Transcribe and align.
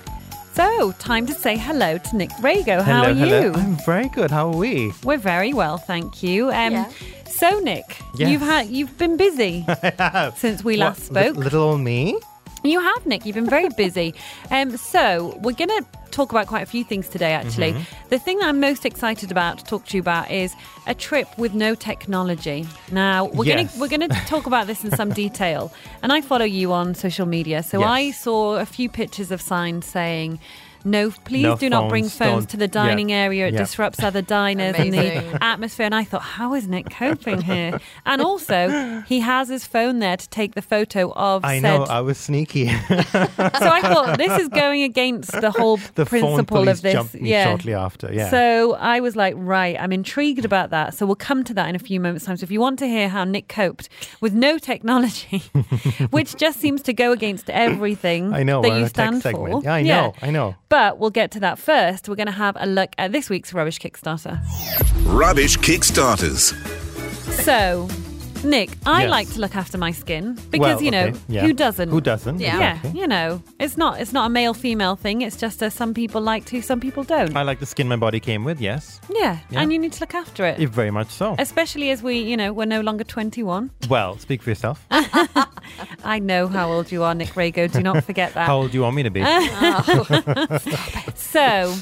So, 0.54 0.94
time 0.94 1.26
to 1.26 1.34
say 1.34 1.57
hello 1.57 1.97
to 1.97 2.15
Nick 2.15 2.29
Rego. 2.39 2.82
How 2.82 3.04
hello, 3.04 3.11
are 3.11 3.14
hello. 3.14 3.41
you? 3.41 3.52
I'm 3.55 3.75
very 3.86 4.07
good. 4.07 4.32
How 4.32 4.48
are 4.48 4.55
we? 4.55 4.93
We're 5.04 5.18
very 5.18 5.52
well, 5.54 5.77
thank 5.80 6.23
you. 6.23 6.50
Um, 6.50 6.71
Yeah. 6.71 6.89
So, 7.30 7.59
Nick, 7.59 7.98
Yes. 8.16 8.30
you've 8.32 8.41
had 8.41 8.68
you've 8.68 8.98
been 8.98 9.18
busy 9.18 9.66
since 10.38 10.64
we 10.64 10.77
last 10.77 11.11
What, 11.11 11.23
li- 11.25 11.30
spoke. 11.32 11.43
little 11.43 11.61
old 11.64 11.82
me? 11.82 12.18
You 12.64 12.80
have, 12.82 13.05
Nick. 13.05 13.26
You've 13.26 13.36
been 13.36 13.50
very 13.50 13.70
busy. 13.78 14.14
Um, 14.52 14.75
so 14.78 15.38
we're 15.42 15.54
going 15.54 15.70
to 15.70 15.86
talk 16.12 16.32
about 16.32 16.48
quite 16.48 16.64
a 16.64 16.66
few 16.66 16.84
things 16.84 17.07
today. 17.07 17.34
Actually, 17.34 17.74
Mm-hmm. 17.74 18.10
the 18.10 18.20
thing 18.20 18.39
that 18.39 18.47
I'm 18.50 18.60
most 18.60 18.86
excited 18.86 19.32
about 19.32 19.60
to 19.60 19.64
talk 19.66 19.86
to 19.88 19.97
you 19.97 20.02
about 20.02 20.29
is 20.32 20.54
a 20.88 20.93
trip 20.96 21.28
with 21.38 21.54
no 21.54 21.75
technology. 21.75 22.68
Now 22.92 23.25
we're 23.25 23.46
Yes. 23.46 23.56
going 23.56 23.68
to 23.68 23.80
we're 23.80 23.88
going 23.97 24.10
to 24.10 24.25
talk 24.28 24.46
about 24.47 24.68
this 24.68 24.83
in 24.83 24.92
some 24.92 25.11
detail. 25.11 25.71
And 26.04 26.11
I 26.11 26.21
follow 26.21 26.46
you 26.46 26.74
on 26.74 26.96
social 26.96 27.25
media, 27.25 27.64
so 27.64 27.80
Yes. 27.80 27.88
I 27.89 28.11
saw 28.11 28.56
a 28.57 28.66
few 28.66 28.89
pictures 28.89 29.32
of 29.32 29.41
signs 29.41 29.86
saying. 29.86 30.39
No, 30.83 31.11
please 31.11 31.43
No 31.43 31.57
do 31.57 31.69
not 31.69 31.89
bring 31.89 32.03
phones, 32.03 32.16
phones 32.16 32.45
don't- 32.45 32.52
to 32.52 32.58
the 32.58 32.67
dining 32.67 33.09
yeah, 33.09 33.17
area. 33.17 33.47
It 33.47 33.53
yeah. 33.53 33.59
disrupts 33.59 34.02
other 34.02 34.22
diners 34.22 34.75
and 34.78 34.94
the 34.94 35.44
atmosphere. 35.44 35.86
And 35.86 35.95
I 35.95 36.03
thought, 36.03 36.22
how 36.22 36.53
is 36.53 36.67
Nick 36.67 36.89
coping 36.89 37.42
here? 37.42 37.80
And 38.05 38.22
also, 38.22 39.03
he 39.08 39.19
has 39.19 39.50
his 39.50 39.66
phone 39.66 40.00
there 40.00 40.17
to 40.17 40.30
take 40.30 40.55
the 40.55 40.61
photo 40.61 41.11
of 41.14 41.44
I 41.44 41.59
said 41.59 41.78
know, 41.78 41.83
I 41.86 42.02
was 42.02 42.17
sneaky. 42.17 42.67
so 42.69 42.75
I 42.94 43.81
thought 43.81 44.17
this 44.17 44.39
is 44.39 44.47
going 44.50 44.83
against 44.83 45.31
the 45.31 45.52
whole 45.52 45.78
the 45.95 46.05
principle 46.05 46.45
police 46.45 46.78
of 46.78 46.81
this. 46.81 47.14
me 47.14 47.30
yeah. 47.30 47.45
shortly 47.45 47.73
after. 47.73 48.14
Yeah. 48.14 48.30
So 48.30 48.75
I 48.75 49.00
was 49.00 49.16
like, 49.16 49.36
right, 49.38 49.75
I'm 49.80 49.91
intrigued 49.91 50.45
about 50.45 50.69
that. 50.72 50.94
So 50.94 51.05
we'll 51.05 51.16
come 51.16 51.44
to 51.45 51.53
that 51.55 51.69
in 51.69 51.75
a 51.75 51.80
few 51.80 52.00
moments' 52.00 52.25
time. 52.25 52.38
So 52.38 52.44
if 52.44 52.52
you 52.52 52.59
want 52.59 52.80
to 52.80 52.88
hear 52.88 53.09
how 53.09 53.23
Nick 53.23 53.47
coped 53.47 53.89
with 54.22 54.33
no 54.33 54.57
technology, 54.57 55.39
which 56.09 56.35
just 56.35 56.59
seems 56.59 56.81
to 56.83 56.94
go 56.94 57.11
against 57.11 57.50
everything 57.50 58.33
I 58.33 58.44
know, 58.44 58.61
that 58.61 58.69
you 58.69 58.75
in 58.75 58.81
a 58.81 58.85
tech 58.85 58.89
stand 58.89 59.22
segment. 59.22 59.53
for. 59.53 59.63
Yeah, 59.63 59.73
I 59.73 59.81
know, 59.83 60.13
I 60.22 60.31
know. 60.31 60.55
But 60.70 61.00
we'll 61.00 61.09
get 61.09 61.31
to 61.31 61.39
that 61.42 61.58
first. 61.58 62.08
We're 62.08 62.16
going 62.16 62.28
to 62.28 62.31
have 62.31 62.56
a 62.59 62.67
look 62.67 62.94
at 62.98 63.12
this 63.12 63.30
week's 63.30 63.53
rubbish 63.53 63.80
Kickstarter. 63.80 64.39
Rubbish 65.06 65.58
Kickstarters. 65.58 66.53
So, 67.44 67.88
Nick, 68.43 68.69
I 68.85 69.01
Yes. 69.01 69.09
like 69.11 69.33
to 69.33 69.39
look 69.41 69.55
after 69.55 69.77
my 69.77 69.91
skin 69.91 70.37
because 70.49 70.75
Well, 70.75 70.81
you 70.83 70.91
know 70.91 71.07
okay, 71.07 71.17
yeah. 71.27 71.41
who 71.41 71.53
doesn't. 71.53 71.89
Who 71.89 71.99
doesn't? 72.01 72.39
Yeah. 72.39 72.59
Yeah, 72.59 72.91
you 72.93 73.05
know, 73.07 73.41
it's 73.59 73.75
not 73.77 73.99
it's 73.99 74.13
not 74.13 74.27
a 74.27 74.29
male 74.29 74.53
female 74.53 74.95
thing. 74.95 75.21
It's 75.21 75.35
just 75.35 75.61
a 75.61 75.69
some 75.69 75.93
people 75.93 76.21
like 76.21 76.45
to, 76.45 76.61
some 76.61 76.79
people 76.79 77.03
don't. 77.03 77.35
I 77.35 77.43
like 77.43 77.59
the 77.59 77.65
skin 77.65 77.87
my 77.89 77.97
body 77.97 78.19
came 78.19 78.43
with, 78.45 78.61
yes. 78.61 79.01
yeah, 79.09 79.39
Yeah. 79.49 79.61
and 79.61 79.73
you 79.73 79.79
need 79.79 79.91
to 79.93 79.99
look 79.99 80.13
after 80.15 80.45
it, 80.45 80.59
Eh, 80.59 80.65
Very 80.67 80.91
much 80.91 81.09
so. 81.09 81.35
especially 81.37 81.89
as 81.91 82.01
we, 82.01 82.19
you 82.19 82.37
know, 82.37 82.53
we're 82.53 82.65
no 82.65 82.81
longer 82.81 83.03
twenty 83.03 83.43
one. 83.43 83.71
Well, 83.89 84.17
speak 84.17 84.41
for 84.41 84.49
yourself. 84.51 84.85
I 86.03 86.19
know 86.19 86.47
how 86.47 86.71
old 86.71 86.91
you 86.91 87.03
are, 87.03 87.13
Nick 87.13 87.29
Rego. 87.35 87.69
Do 87.71 87.81
not 87.81 88.03
forget 88.05 88.33
that. 88.35 88.47
How 88.47 88.57
old 88.61 88.71
do 88.71 88.77
you 88.77 88.83
want 88.83 88.95
me 88.95 89.03
to 89.03 89.09
be? 89.11 89.21
So, 91.15 91.75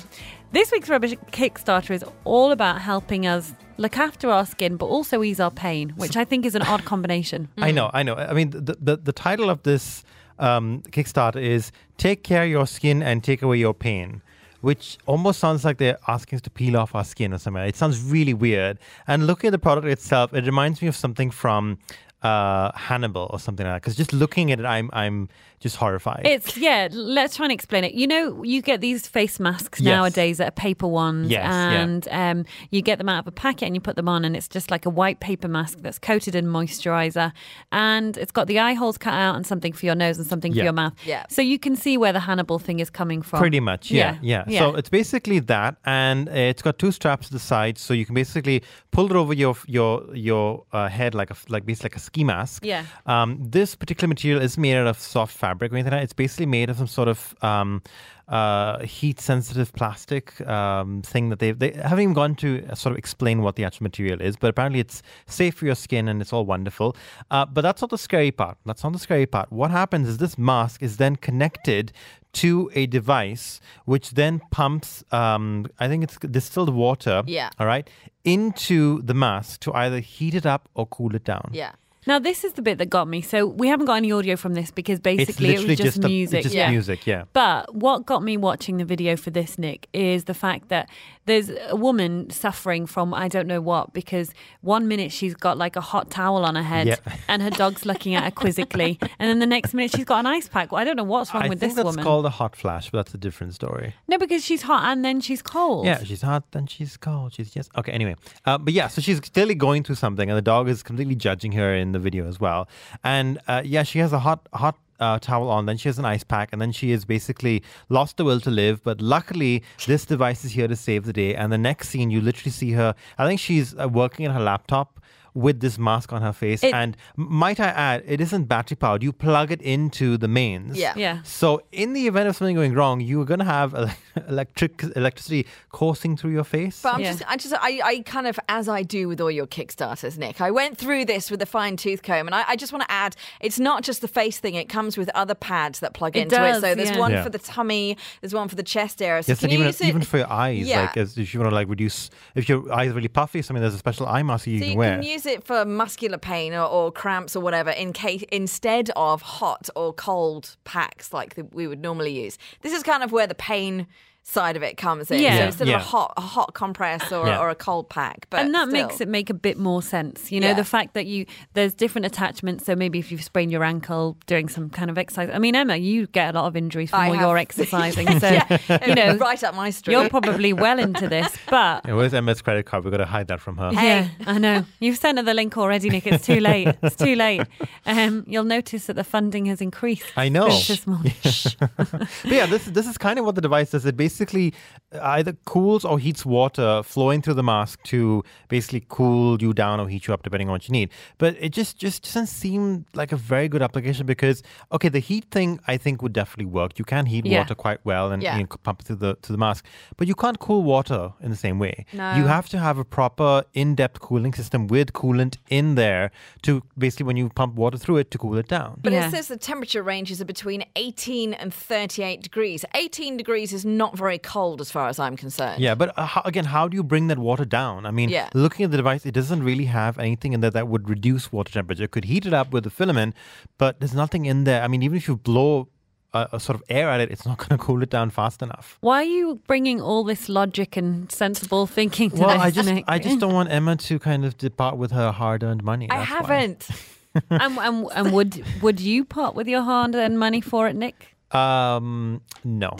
this 0.51 0.71
week's 0.71 0.89
rubbish 0.89 1.13
Kickstarter 1.31 1.91
is 1.91 2.03
all 2.23 2.51
about 2.51 2.81
helping 2.81 3.27
us 3.27 3.53
look 3.77 3.97
after 3.97 4.29
our 4.29 4.45
skin, 4.45 4.77
but 4.77 4.87
also 4.87 5.23
ease 5.23 5.39
our 5.39 5.51
pain, 5.51 5.89
which 5.97 6.17
I 6.17 6.25
think 6.25 6.45
is 6.45 6.55
an 6.55 6.63
odd 6.63 6.85
combination. 6.85 7.49
I 7.57 7.71
know, 7.71 7.89
I 7.93 8.03
know. 8.03 8.15
I 8.15 8.33
mean, 8.33 8.49
the, 8.51 8.77
the, 8.79 8.97
the 8.97 9.11
title 9.11 9.49
of 9.49 9.63
this 9.63 10.03
um, 10.39 10.81
Kickstarter 10.89 11.41
is 11.41 11.71
Take 11.97 12.23
Care 12.23 12.43
of 12.43 12.49
Your 12.49 12.67
Skin 12.67 13.03
and 13.03 13.23
Take 13.23 13.41
Away 13.41 13.57
Your 13.57 13.73
Pain, 13.73 14.21
which 14.61 14.97
almost 15.05 15.39
sounds 15.39 15.63
like 15.63 15.77
they're 15.77 15.99
asking 16.07 16.37
us 16.37 16.41
to 16.43 16.49
peel 16.49 16.77
off 16.77 16.95
our 16.95 17.03
skin 17.03 17.33
or 17.33 17.37
something. 17.37 17.61
It 17.63 17.75
sounds 17.75 18.01
really 18.01 18.33
weird. 18.33 18.79
And 19.07 19.27
looking 19.27 19.49
at 19.49 19.51
the 19.51 19.59
product 19.59 19.87
itself, 19.87 20.33
it 20.33 20.45
reminds 20.45 20.81
me 20.81 20.87
of 20.87 20.95
something 20.95 21.29
from 21.31 21.77
uh, 22.23 22.71
Hannibal 22.75 23.27
or 23.31 23.39
something 23.39 23.65
like 23.65 23.75
that. 23.75 23.81
Because 23.81 23.95
just 23.95 24.13
looking 24.13 24.51
at 24.51 24.59
it, 24.59 24.65
I'm, 24.65 24.89
I'm 24.93 25.29
just 25.59 25.75
horrified. 25.77 26.21
It's 26.25 26.55
yeah. 26.57 26.87
Let's 26.91 27.35
try 27.35 27.45
and 27.45 27.51
explain 27.51 27.83
it. 27.83 27.93
You 27.93 28.05
know, 28.07 28.43
you 28.43 28.61
get 28.61 28.79
these 28.79 29.07
face 29.07 29.39
masks 29.39 29.79
Yes. 29.79 29.91
nowadays 29.91 30.37
that 30.37 30.47
are 30.49 30.51
paper 30.51 30.87
ones, 30.87 31.29
Yes, 31.31 31.43
yeah. 31.45 31.71
and 31.71 32.07
um, 32.11 32.45
you 32.69 32.81
get 32.83 32.99
them 32.99 33.09
out 33.09 33.19
of 33.19 33.27
a 33.27 33.31
packet 33.31 33.65
and 33.65 33.75
you 33.75 33.81
put 33.81 33.95
them 33.95 34.07
on, 34.07 34.23
and 34.23 34.35
it's 34.35 34.47
just 34.47 34.69
like 34.69 34.85
a 34.85 34.89
white 34.89 35.19
paper 35.19 35.47
mask 35.47 35.79
that's 35.81 35.97
coated 35.97 36.35
in 36.35 36.45
moisturizer, 36.45 37.31
and 37.71 38.17
it's 38.17 38.31
got 38.31 38.45
the 38.47 38.59
eye 38.59 38.73
holes 38.75 38.97
cut 38.99 39.15
out 39.15 39.35
and 39.35 39.47
something 39.47 39.73
for 39.73 39.85
your 39.87 39.95
nose 39.95 40.19
and 40.19 40.27
something 40.27 40.53
Yeah. 40.53 40.61
for 40.61 40.63
your 40.65 40.73
mouth. 40.73 40.93
Yeah. 41.05 41.25
So 41.29 41.41
you 41.41 41.57
can 41.57 41.75
see 41.75 41.97
where 41.97 42.13
the 42.13 42.19
Hannibal 42.19 42.59
thing 42.59 42.79
is 42.79 42.91
coming 42.91 43.23
from. 43.23 43.39
Pretty 43.39 43.59
much, 43.59 43.89
yeah, 43.89 44.17
yeah. 44.21 44.43
yeah. 44.47 44.59
So 44.59 44.75
it's 44.75 44.89
basically 44.89 45.39
that, 45.39 45.77
and 45.85 46.29
uh, 46.29 46.33
it's 46.33 46.61
got 46.61 46.77
two 46.77 46.91
straps 46.91 47.27
to 47.27 47.33
the 47.33 47.39
side, 47.39 47.79
so 47.79 47.95
you 47.95 48.05
can 48.05 48.13
basically 48.13 48.61
pull 48.91 49.07
it 49.07 49.15
over 49.15 49.33
your 49.33 49.55
your 49.65 50.15
your 50.15 50.65
uh, 50.71 50.87
head 50.87 51.15
like 51.15 51.31
a 51.31 51.35
like 51.49 51.65
basically 51.65 51.87
like 51.89 51.95
a 51.95 51.99
ski 51.99 52.23
mask. 52.23 52.63
Yeah. 52.63 52.83
Um, 53.07 53.39
this 53.43 53.73
particular 53.75 54.07
material 54.07 54.39
is 54.39 54.55
made 54.55 54.75
out 54.75 54.85
of 54.85 54.99
soft 54.99 55.33
fabric 55.35 55.46
or 55.51 55.75
anything. 55.75 55.83
Like 55.91 55.91
that. 55.91 56.03
It's 56.03 56.13
basically 56.13 56.45
made 56.45 56.69
of 56.69 56.77
some 56.77 56.87
sort 56.87 57.07
of 57.07 57.35
um, 57.41 57.81
uh, 58.27 58.79
heat 58.83 59.19
sensitive 59.19 59.71
plastic 59.73 60.39
um, 60.47 61.01
thing 61.01 61.29
that 61.29 61.39
they 61.39 61.51
they 61.51 61.71
haven't 61.71 62.01
even 62.01 62.13
gone 62.13 62.35
to 62.35 62.65
uh, 62.69 62.75
sort 62.75 62.91
of 62.91 62.97
explain 62.97 63.41
what 63.41 63.55
the 63.55 63.63
actual 63.63 63.83
material 63.83 64.21
is, 64.21 64.35
but 64.35 64.49
apparently 64.49 64.79
it's 64.79 65.01
safe 65.25 65.55
for 65.55 65.65
your 65.65 65.75
skin 65.75 66.07
and 66.07 66.21
it's 66.21 66.33
all 66.33 66.45
wonderful. 66.45 66.95
Uh, 67.31 67.45
but 67.45 67.61
that's 67.61 67.81
not 67.81 67.89
the 67.89 67.97
scary 67.97 68.31
part. 68.31 68.57
That's 68.65 68.83
not 68.83 68.93
the 68.93 68.99
scary 68.99 69.25
part. 69.25 69.51
What 69.51 69.71
happens 69.71 70.07
is 70.09 70.17
this 70.17 70.37
mask 70.37 70.83
is 70.83 70.97
then 70.97 71.15
connected 71.15 71.91
to 72.33 72.69
a 72.75 72.85
device 72.87 73.59
which 73.85 74.11
then 74.11 74.39
pumps 74.51 75.03
um, 75.11 75.65
i 75.79 75.87
think 75.87 76.03
it's 76.03 76.17
distilled 76.19 76.69
water 76.69 77.23
Yeah. 77.25 77.49
all 77.59 77.65
right 77.65 77.89
into 78.25 79.01
the 79.01 79.13
mask 79.15 79.61
to 79.61 79.73
either 79.73 79.99
heat 80.01 80.35
it 80.35 80.45
up 80.45 80.69
or 80.75 80.85
cool 80.87 81.15
it 81.15 81.23
down 81.23 81.49
Yeah. 81.53 81.71
Now 82.07 82.19
this 82.19 82.43
is 82.43 82.53
the 82.53 82.61
bit 82.61 82.77
that 82.79 82.89
got 82.89 83.07
me. 83.07 83.21
So 83.21 83.45
we 83.45 83.67
haven't 83.67 83.85
got 83.85 83.95
any 83.95 84.11
audio 84.11 84.35
from 84.37 84.53
this 84.53 84.71
because 84.71 84.99
basically 84.99 85.53
it 85.53 85.67
was 85.67 85.77
just, 85.77 86.03
a- 86.03 86.07
music. 86.07 86.37
it's 86.39 86.45
just 86.45 86.55
yeah. 86.55 86.69
music 86.71 87.05
yeah 87.05 87.25
But 87.33 87.75
what 87.75 88.05
got 88.05 88.23
me 88.23 88.37
watching 88.37 88.77
the 88.77 88.85
video 88.85 89.15
for 89.17 89.29
this, 89.29 89.57
Nick, 89.57 89.87
is 89.93 90.23
the 90.23 90.33
fact 90.33 90.69
that 90.69 90.89
there's 91.25 91.51
a 91.69 91.75
woman 91.75 92.29
suffering 92.29 92.85
from 92.85 93.13
I 93.13 93.27
don't 93.27 93.47
know 93.47 93.59
what 93.59 93.91
because 93.93 94.33
one 94.61 94.87
minute 94.87 95.11
she's 95.11 95.33
got 95.35 95.57
like 95.57 95.75
a 95.75 95.81
hot 95.81 96.09
towel 96.09 96.45
on 96.45 96.55
her 96.55 96.63
head 96.63 96.87
Yeah. 96.87 96.95
and 97.27 97.41
her 97.41 97.49
dog's 97.49 97.85
looking 97.85 98.15
at 98.15 98.23
her 98.23 98.31
quizzically, 98.31 98.97
and 99.19 99.29
then 99.29 99.39
the 99.39 99.45
next 99.45 99.73
minute 99.73 99.91
she's 99.91 100.05
got 100.05 100.19
an 100.19 100.25
ice 100.27 100.47
pack. 100.47 100.71
Well, 100.71 100.79
I 100.81 100.85
don't 100.85 100.95
know 100.95 101.03
what's 101.03 101.33
wrong 101.33 101.43
I 101.43 101.49
with 101.49 101.59
think 101.59 101.71
this 101.71 101.75
that's 101.75 101.85
woman. 101.85 102.03
called 102.05 102.25
a 102.25 102.29
hot 102.29 102.55
flash, 102.55 102.89
but 102.89 102.99
that's 102.99 103.13
a 103.13 103.17
different 103.17 103.53
story. 103.53 103.93
no, 104.07 104.17
because 104.17 104.43
she's 104.45 104.61
hot 104.61 104.85
and 104.85 105.03
then 105.03 105.19
she's 105.19 105.41
cold. 105.41 105.85
Yeah, 105.85 106.01
she's 106.03 106.21
hot, 106.21 106.43
then 106.51 106.65
she's 106.67 106.95
cold. 106.95 107.33
She's 107.33 107.51
just 107.51 107.69
Okay, 107.77 107.91
anyway. 107.91 108.15
Uh, 108.45 108.57
but 108.57 108.71
yeah, 108.73 108.87
so 108.87 109.01
she's 109.01 109.19
clearly 109.19 109.55
going 109.55 109.83
through 109.83 109.95
something, 109.95 110.29
and 110.29 110.37
the 110.37 110.41
dog 110.41 110.69
is 110.69 110.81
completely 110.81 111.15
judging 111.15 111.51
her 111.53 111.73
in 111.75 111.91
the 111.97 112.03
video 112.09 112.23
as 112.27 112.37
well. 112.45 112.61
And 113.03 113.29
uh, 113.47 113.61
yeah, 113.65 113.83
she 113.83 113.99
has 113.99 114.13
a 114.13 114.21
hot, 114.27 114.41
hot. 114.53 114.75
Uh, 114.99 115.19
towel 115.19 115.47
on, 115.47 115.67
then 115.67 115.77
she 115.77 115.87
has 115.87 115.99
an 115.99 116.05
ice 116.05 116.23
pack, 116.23 116.49
and 116.51 116.59
then 116.59 116.71
she 116.71 116.89
has 116.89 117.05
basically 117.05 117.61
lost 117.87 118.17
the 118.17 118.25
will 118.27 118.41
to 118.47 118.49
live. 118.49 118.75
But 118.83 118.97
luckily, 118.99 119.61
this 119.85 120.03
device 120.13 120.41
is 120.43 120.53
here 120.57 120.67
to 120.67 120.75
save 120.75 121.05
the 121.05 121.13
day. 121.13 121.35
And 121.35 121.53
the 121.53 121.57
next 121.69 121.89
scene, 121.89 122.09
you 122.09 122.19
literally 122.19 122.49
see 122.49 122.71
her. 122.71 122.95
I 123.19 123.27
think 123.27 123.39
she's 123.39 123.77
uh, 123.77 123.87
working 123.87 124.25
at 124.25 124.31
her 124.31 124.39
laptop 124.51 124.99
with 125.33 125.59
this 125.59 125.77
mask 125.77 126.11
on 126.13 126.21
her 126.21 126.33
face. 126.33 126.63
It- 126.63 126.73
and 126.73 126.95
might 127.15 127.59
I 127.59 127.67
add, 127.67 128.03
it 128.05 128.21
isn't 128.21 128.45
battery 128.45 128.75
powered. 128.77 129.03
You 129.03 129.11
plug 129.13 129.51
it 129.51 129.61
into 129.61 130.17
the 130.17 130.27
mains. 130.27 130.77
Yeah. 130.77 130.93
Yeah. 130.95 131.21
So 131.23 131.61
in 131.71 131.93
the 131.93 132.07
event 132.07 132.27
of 132.29 132.35
something 132.35 132.55
going 132.55 132.73
wrong, 132.73 133.01
you're 133.01 133.25
going 133.25 133.39
to 133.39 133.45
have 133.45 133.73
electric 134.27 134.83
electricity 134.95 135.45
coursing 135.69 136.17
through 136.17 136.31
your 136.31 136.43
face. 136.43 136.81
But 136.81 136.95
I'm 136.95 137.01
Yeah. 137.01 137.11
just, 137.11 137.23
I 137.29 137.37
just, 137.37 137.53
I, 137.55 137.81
I 137.83 137.99
kind 138.01 138.27
of, 138.27 138.39
as 138.49 138.67
I 138.67 138.83
do 138.83 139.07
with 139.07 139.21
all 139.21 139.31
your 139.31 139.47
Kickstarters, 139.47 140.17
Nick, 140.17 140.41
I 140.41 140.51
went 140.51 140.77
through 140.77 141.05
this 141.05 141.29
with 141.31 141.41
a 141.41 141.45
fine 141.45 141.77
tooth 141.77 142.03
comb, 142.03 142.27
and 142.27 142.35
I, 142.35 142.43
I 142.49 142.55
just 142.55 142.71
want 142.71 142.83
to 142.83 142.91
add, 142.91 143.15
it's 143.41 143.59
not 143.59 143.83
just 143.83 144.01
the 144.01 144.07
face 144.07 144.39
thing; 144.39 144.55
it 144.55 144.69
comes 144.69 144.97
with 144.97 145.09
other 145.15 145.35
pads 145.35 145.79
that 145.79 145.93
plug 145.93 146.15
It 146.15 146.21
into 146.23 146.35
does, 146.35 146.57
it. 146.57 146.61
So 146.61 146.75
there's 146.75 146.91
yeah. 146.91 146.99
one 146.99 147.11
Yeah. 147.11 147.23
for 147.23 147.29
the 147.29 147.39
tummy, 147.39 147.97
there's 148.21 148.33
one 148.33 148.47
for 148.47 148.55
the 148.55 148.63
chest 148.63 149.01
area. 149.01 149.23
So 149.23 149.31
Yes, 149.31 149.39
can 149.39 149.45
and 149.45 149.53
you 149.53 149.59
even 149.59 149.67
use 149.67 149.81
it? 149.81 149.87
even 149.87 150.01
for 150.01 150.17
your 150.17 150.31
eyes, 150.31 150.67
Yeah. 150.67 150.81
like 150.81 150.97
as, 150.97 151.17
if 151.17 151.33
you 151.33 151.39
want 151.39 151.51
to 151.51 151.55
like 151.55 151.69
reduce, 151.69 152.09
if 152.35 152.49
your 152.49 152.71
eyes 152.71 152.91
are 152.91 152.95
really 152.95 153.07
puffy, 153.07 153.39
or 153.39 153.43
something 153.43 153.61
there's 153.61 153.73
a 153.73 153.77
special 153.79 154.07
eye 154.07 154.23
mask 154.23 154.47
you 154.47 154.59
So 154.59 154.63
can 154.63 154.71
you 154.71 154.77
wear. 154.77 154.95
can 154.97 155.03
use 155.05 155.25
it 155.27 155.43
for 155.43 155.65
muscular 155.65 156.17
pain 156.17 156.53
or, 156.53 156.65
or 156.65 156.91
cramps 156.91 157.35
or 157.35 157.39
whatever 157.39 157.69
in 157.71 157.93
case 157.93 158.23
instead 158.31 158.89
of 158.95 159.21
hot 159.21 159.69
or 159.75 159.93
cold 159.93 160.55
packs 160.63 161.13
like 161.13 161.35
the, 161.35 161.43
we 161.45 161.67
would 161.67 161.81
normally 161.81 162.23
use. 162.23 162.37
This 162.61 162.73
is 162.73 162.83
kind 162.83 163.03
of 163.03 163.11
where 163.11 163.27
the 163.27 163.35
pain 163.35 163.87
side 164.29 164.57
of 164.57 164.61
it 164.63 164.75
comes 164.75 165.09
in. 165.09 165.21
Yeah. 165.21 165.37
So 165.37 165.45
instead 165.45 165.67
Yeah. 165.69 165.75
of 165.77 165.81
a 165.83 165.85
hot 165.85 166.13
a 166.17 166.21
hot 166.21 166.53
compress 166.53 167.13
or, 167.13 167.25
Yeah. 167.27 167.39
or 167.39 167.49
a 167.49 167.55
cold 167.55 167.89
pack, 167.89 168.27
but 168.29 168.41
and 168.41 168.53
that 168.53 168.67
still. 168.67 168.83
makes 168.87 168.99
it 168.99 169.07
make 169.07 169.29
a 169.29 169.33
bit 169.33 169.57
more 169.57 169.81
sense. 169.81 170.33
You 170.33 170.41
know, 170.41 170.47
Yeah. 170.47 170.53
the 170.53 170.65
fact 170.65 170.95
that 170.95 171.05
you 171.05 171.25
there's 171.53 171.73
different 171.73 172.05
attachments. 172.07 172.65
So 172.65 172.75
maybe 172.75 172.99
if 172.99 173.09
you've 173.09 173.23
sprained 173.23 173.51
your 173.53 173.63
ankle 173.63 174.17
doing 174.25 174.49
some 174.49 174.69
kind 174.69 174.89
of 174.89 174.97
exercise. 174.97 175.29
I 175.33 175.39
mean, 175.39 175.55
Emma, 175.55 175.77
you 175.77 176.07
get 176.07 176.35
a 176.35 176.37
lot 176.37 176.45
of 176.45 176.57
injuries 176.57 176.89
from 176.89 176.99
I 176.99 177.07
all 177.07 177.13
have- 177.13 177.21
your 177.21 177.37
exercising. 177.47 178.19
So 178.19 178.29
yeah, 178.29 178.57
you 178.85 178.95
know, 178.95 179.15
right 179.27 179.41
up 179.45 179.55
my 179.55 179.69
street. 179.69 179.93
you're 179.93 180.09
probably 180.09 180.51
well 180.51 180.77
into 180.77 181.07
this. 181.07 181.29
But 181.49 181.85
Yeah, 181.85 181.93
where's 181.93 182.13
Emma's 182.13 182.41
credit 182.41 182.65
card? 182.65 182.83
We've 182.83 182.91
got 182.91 182.97
to 182.97 183.05
hide 183.05 183.27
that 183.29 183.39
from 183.39 183.55
her. 183.57 183.69
yeah, 183.71 184.09
I 184.25 184.37
know 184.39 184.65
you've 184.81 184.97
sent 184.97 185.17
her 185.19 185.23
the 185.23 185.33
link 185.33 185.57
already, 185.57 185.89
Nick. 185.89 186.05
It's 186.05 186.25
too 186.25 186.41
late. 186.41 186.75
It's 186.83 186.97
too 186.97 187.15
late. 187.15 187.43
Um, 187.85 188.25
you'll 188.27 188.43
notice 188.43 188.87
that 188.87 188.95
the 188.97 189.05
funding 189.05 189.45
has 189.45 189.61
increased. 189.61 190.05
I 190.17 190.27
know. 190.27 190.49
this 190.49 190.85
morning. 190.85 191.13
But 191.77 192.07
yeah, 192.25 192.45
this 192.45 192.65
this 192.65 192.85
is 192.87 192.97
kind 192.97 193.17
of 193.19 193.23
what 193.25 193.35
the 193.35 193.41
device 193.41 193.71
does. 193.71 193.85
It 193.85 193.95
basically 193.95 194.16
Uh, 194.21 194.99
either 195.01 195.33
cools 195.45 195.83
or 195.83 195.99
heats 195.99 196.25
water 196.25 196.81
flowing 196.81 197.21
through 197.21 197.33
the 197.33 197.43
mask 197.43 197.83
to 197.83 198.23
basically 198.47 198.81
cool 198.87 199.37
you 199.41 199.53
down 199.53 199.81
or 199.81 199.87
heat 199.89 200.07
you 200.07 200.13
up 200.13 200.23
depending 200.23 200.47
on 200.47 200.53
what 200.53 200.65
you 200.67 200.71
need. 200.71 200.89
But 201.17 201.35
it 201.41 201.49
just 201.49 201.77
just 201.77 202.03
doesn't 202.03 202.27
seem 202.27 202.85
like 202.93 203.11
a 203.11 203.17
very 203.17 203.49
good 203.49 203.61
application 203.61 204.05
because 204.05 204.41
okay, 204.71 204.87
the 204.87 204.99
heat 204.99 205.25
thing 205.29 205.59
I 205.67 205.75
think 205.75 206.01
would 206.01 206.13
definitely 206.13 206.45
work. 206.45 206.79
You 206.79 206.85
can 206.85 207.05
heat 207.05 207.25
Yeah. 207.25 207.39
water 207.39 207.53
quite 207.55 207.79
well 207.83 208.13
and 208.13 208.23
Yeah. 208.23 208.37
you 208.37 208.43
know, 208.43 208.47
pump 208.63 208.79
it 208.79 208.85
through 208.87 208.95
the 208.97 209.15
to 209.23 209.33
the 209.33 209.37
mask, 209.37 209.65
but 209.97 210.07
you 210.07 210.15
can't 210.15 210.39
cool 210.39 210.63
water 210.63 211.11
in 211.21 211.31
the 211.31 211.35
same 211.35 211.59
way. 211.59 211.85
No. 211.91 212.15
You 212.15 212.27
have 212.27 212.47
to 212.49 212.57
have 212.57 212.77
a 212.77 212.85
proper 212.85 213.43
in-depth 213.53 213.99
cooling 213.99 214.33
system 214.33 214.67
with 214.67 214.93
coolant 214.93 215.35
in 215.49 215.75
there 215.75 216.11
to 216.43 216.63
basically 216.77 217.07
when 217.07 217.17
you 217.17 217.27
pump 217.27 217.55
water 217.55 217.77
through 217.77 217.97
it 217.97 218.09
to 218.11 218.17
cool 218.17 218.37
it 218.37 218.47
down. 218.47 218.79
But 218.81 218.93
Yeah. 218.93 219.07
it 219.07 219.11
says 219.11 219.27
the 219.27 219.35
temperature 219.37 219.83
ranges 219.83 220.21
are 220.21 220.25
between 220.25 220.63
18 220.77 221.33
and 221.33 221.53
38 221.53 222.21
degrees. 222.23 222.63
18 222.73 223.17
degrees 223.17 223.51
is 223.51 223.65
not 223.65 223.97
very 223.97 224.06
cold 224.15 224.61
as 224.61 224.71
far 224.71 224.87
as 224.87 224.97
I'm 224.99 225.17
concerned. 225.17 225.59
Yeah, 225.59 225.75
but 225.75 225.91
uh, 225.97 226.05
how, 226.05 226.21
again, 226.23 226.45
how 226.45 226.69
do 226.69 226.75
you 226.75 226.83
bring 226.83 227.07
that 227.07 227.17
water 227.19 227.43
down? 227.43 227.85
I 227.85 227.91
mean, 227.91 228.07
Yeah. 228.09 228.29
looking 228.33 228.63
at 228.63 228.71
the 228.71 228.77
device, 228.77 229.05
it 229.05 229.11
doesn't 229.13 229.43
really 229.43 229.65
have 229.65 229.99
anything 229.99 230.31
in 230.31 230.39
there 230.39 230.51
that 230.51 230.67
would 230.69 230.89
reduce 230.89 231.29
water 231.31 231.51
temperature. 231.51 231.83
It 231.83 231.91
could 231.91 232.05
heat 232.05 232.25
it 232.25 232.33
up 232.33 232.51
with 232.53 232.63
the 232.63 232.69
filament, 232.69 233.13
but 233.57 233.79
there's 233.79 233.93
nothing 233.93 234.25
in 234.25 234.45
there. 234.45 234.61
I 234.63 234.67
mean, 234.69 234.81
even 234.83 234.95
if 234.95 235.07
you 235.09 235.17
blow 235.17 235.67
a, 236.13 236.29
a 236.31 236.39
sort 236.39 236.55
of 236.55 236.63
air 236.69 236.89
at 236.89 237.01
it, 237.01 237.11
it's 237.11 237.25
not 237.25 237.37
going 237.43 237.49
to 237.49 237.57
cool 237.57 237.83
it 237.83 237.89
down 237.89 238.09
fast 238.09 238.41
enough. 238.41 238.77
Why 238.79 239.01
are 239.01 239.03
you 239.19 239.41
bringing 239.47 239.81
all 239.81 240.05
this 240.05 240.29
logic 240.29 240.77
and 240.77 241.11
sensible 241.11 241.67
thinking 241.67 242.09
to 242.11 242.17
Well, 242.21 242.29
this, 242.29 242.41
I 242.41 242.51
just, 242.51 242.69
Nick? 242.69 242.85
I 242.87 242.97
just 242.99 243.19
don't 243.19 243.33
want 243.33 243.51
Emma 243.51 243.75
to 243.75 243.99
kind 243.99 244.23
of 244.23 244.37
depart 244.37 244.77
with 244.77 244.91
her 244.91 245.11
hard-earned 245.11 245.63
money. 245.63 245.89
I 245.91 245.97
that's 245.97 246.09
why. 246.11 246.17
haven't. 246.17 246.69
and, 247.31 247.57
and, 247.57 247.87
and 247.95 248.13
would 248.13 248.43
would 248.61 248.79
you 248.79 249.03
part 249.03 249.33
with 249.33 249.47
your 249.47 249.63
hard-earned 249.63 250.19
money 250.19 250.39
for 250.39 250.67
it, 250.67 250.75
Nick? 250.75 251.15
Um, 251.31 252.21
no, 252.45 252.77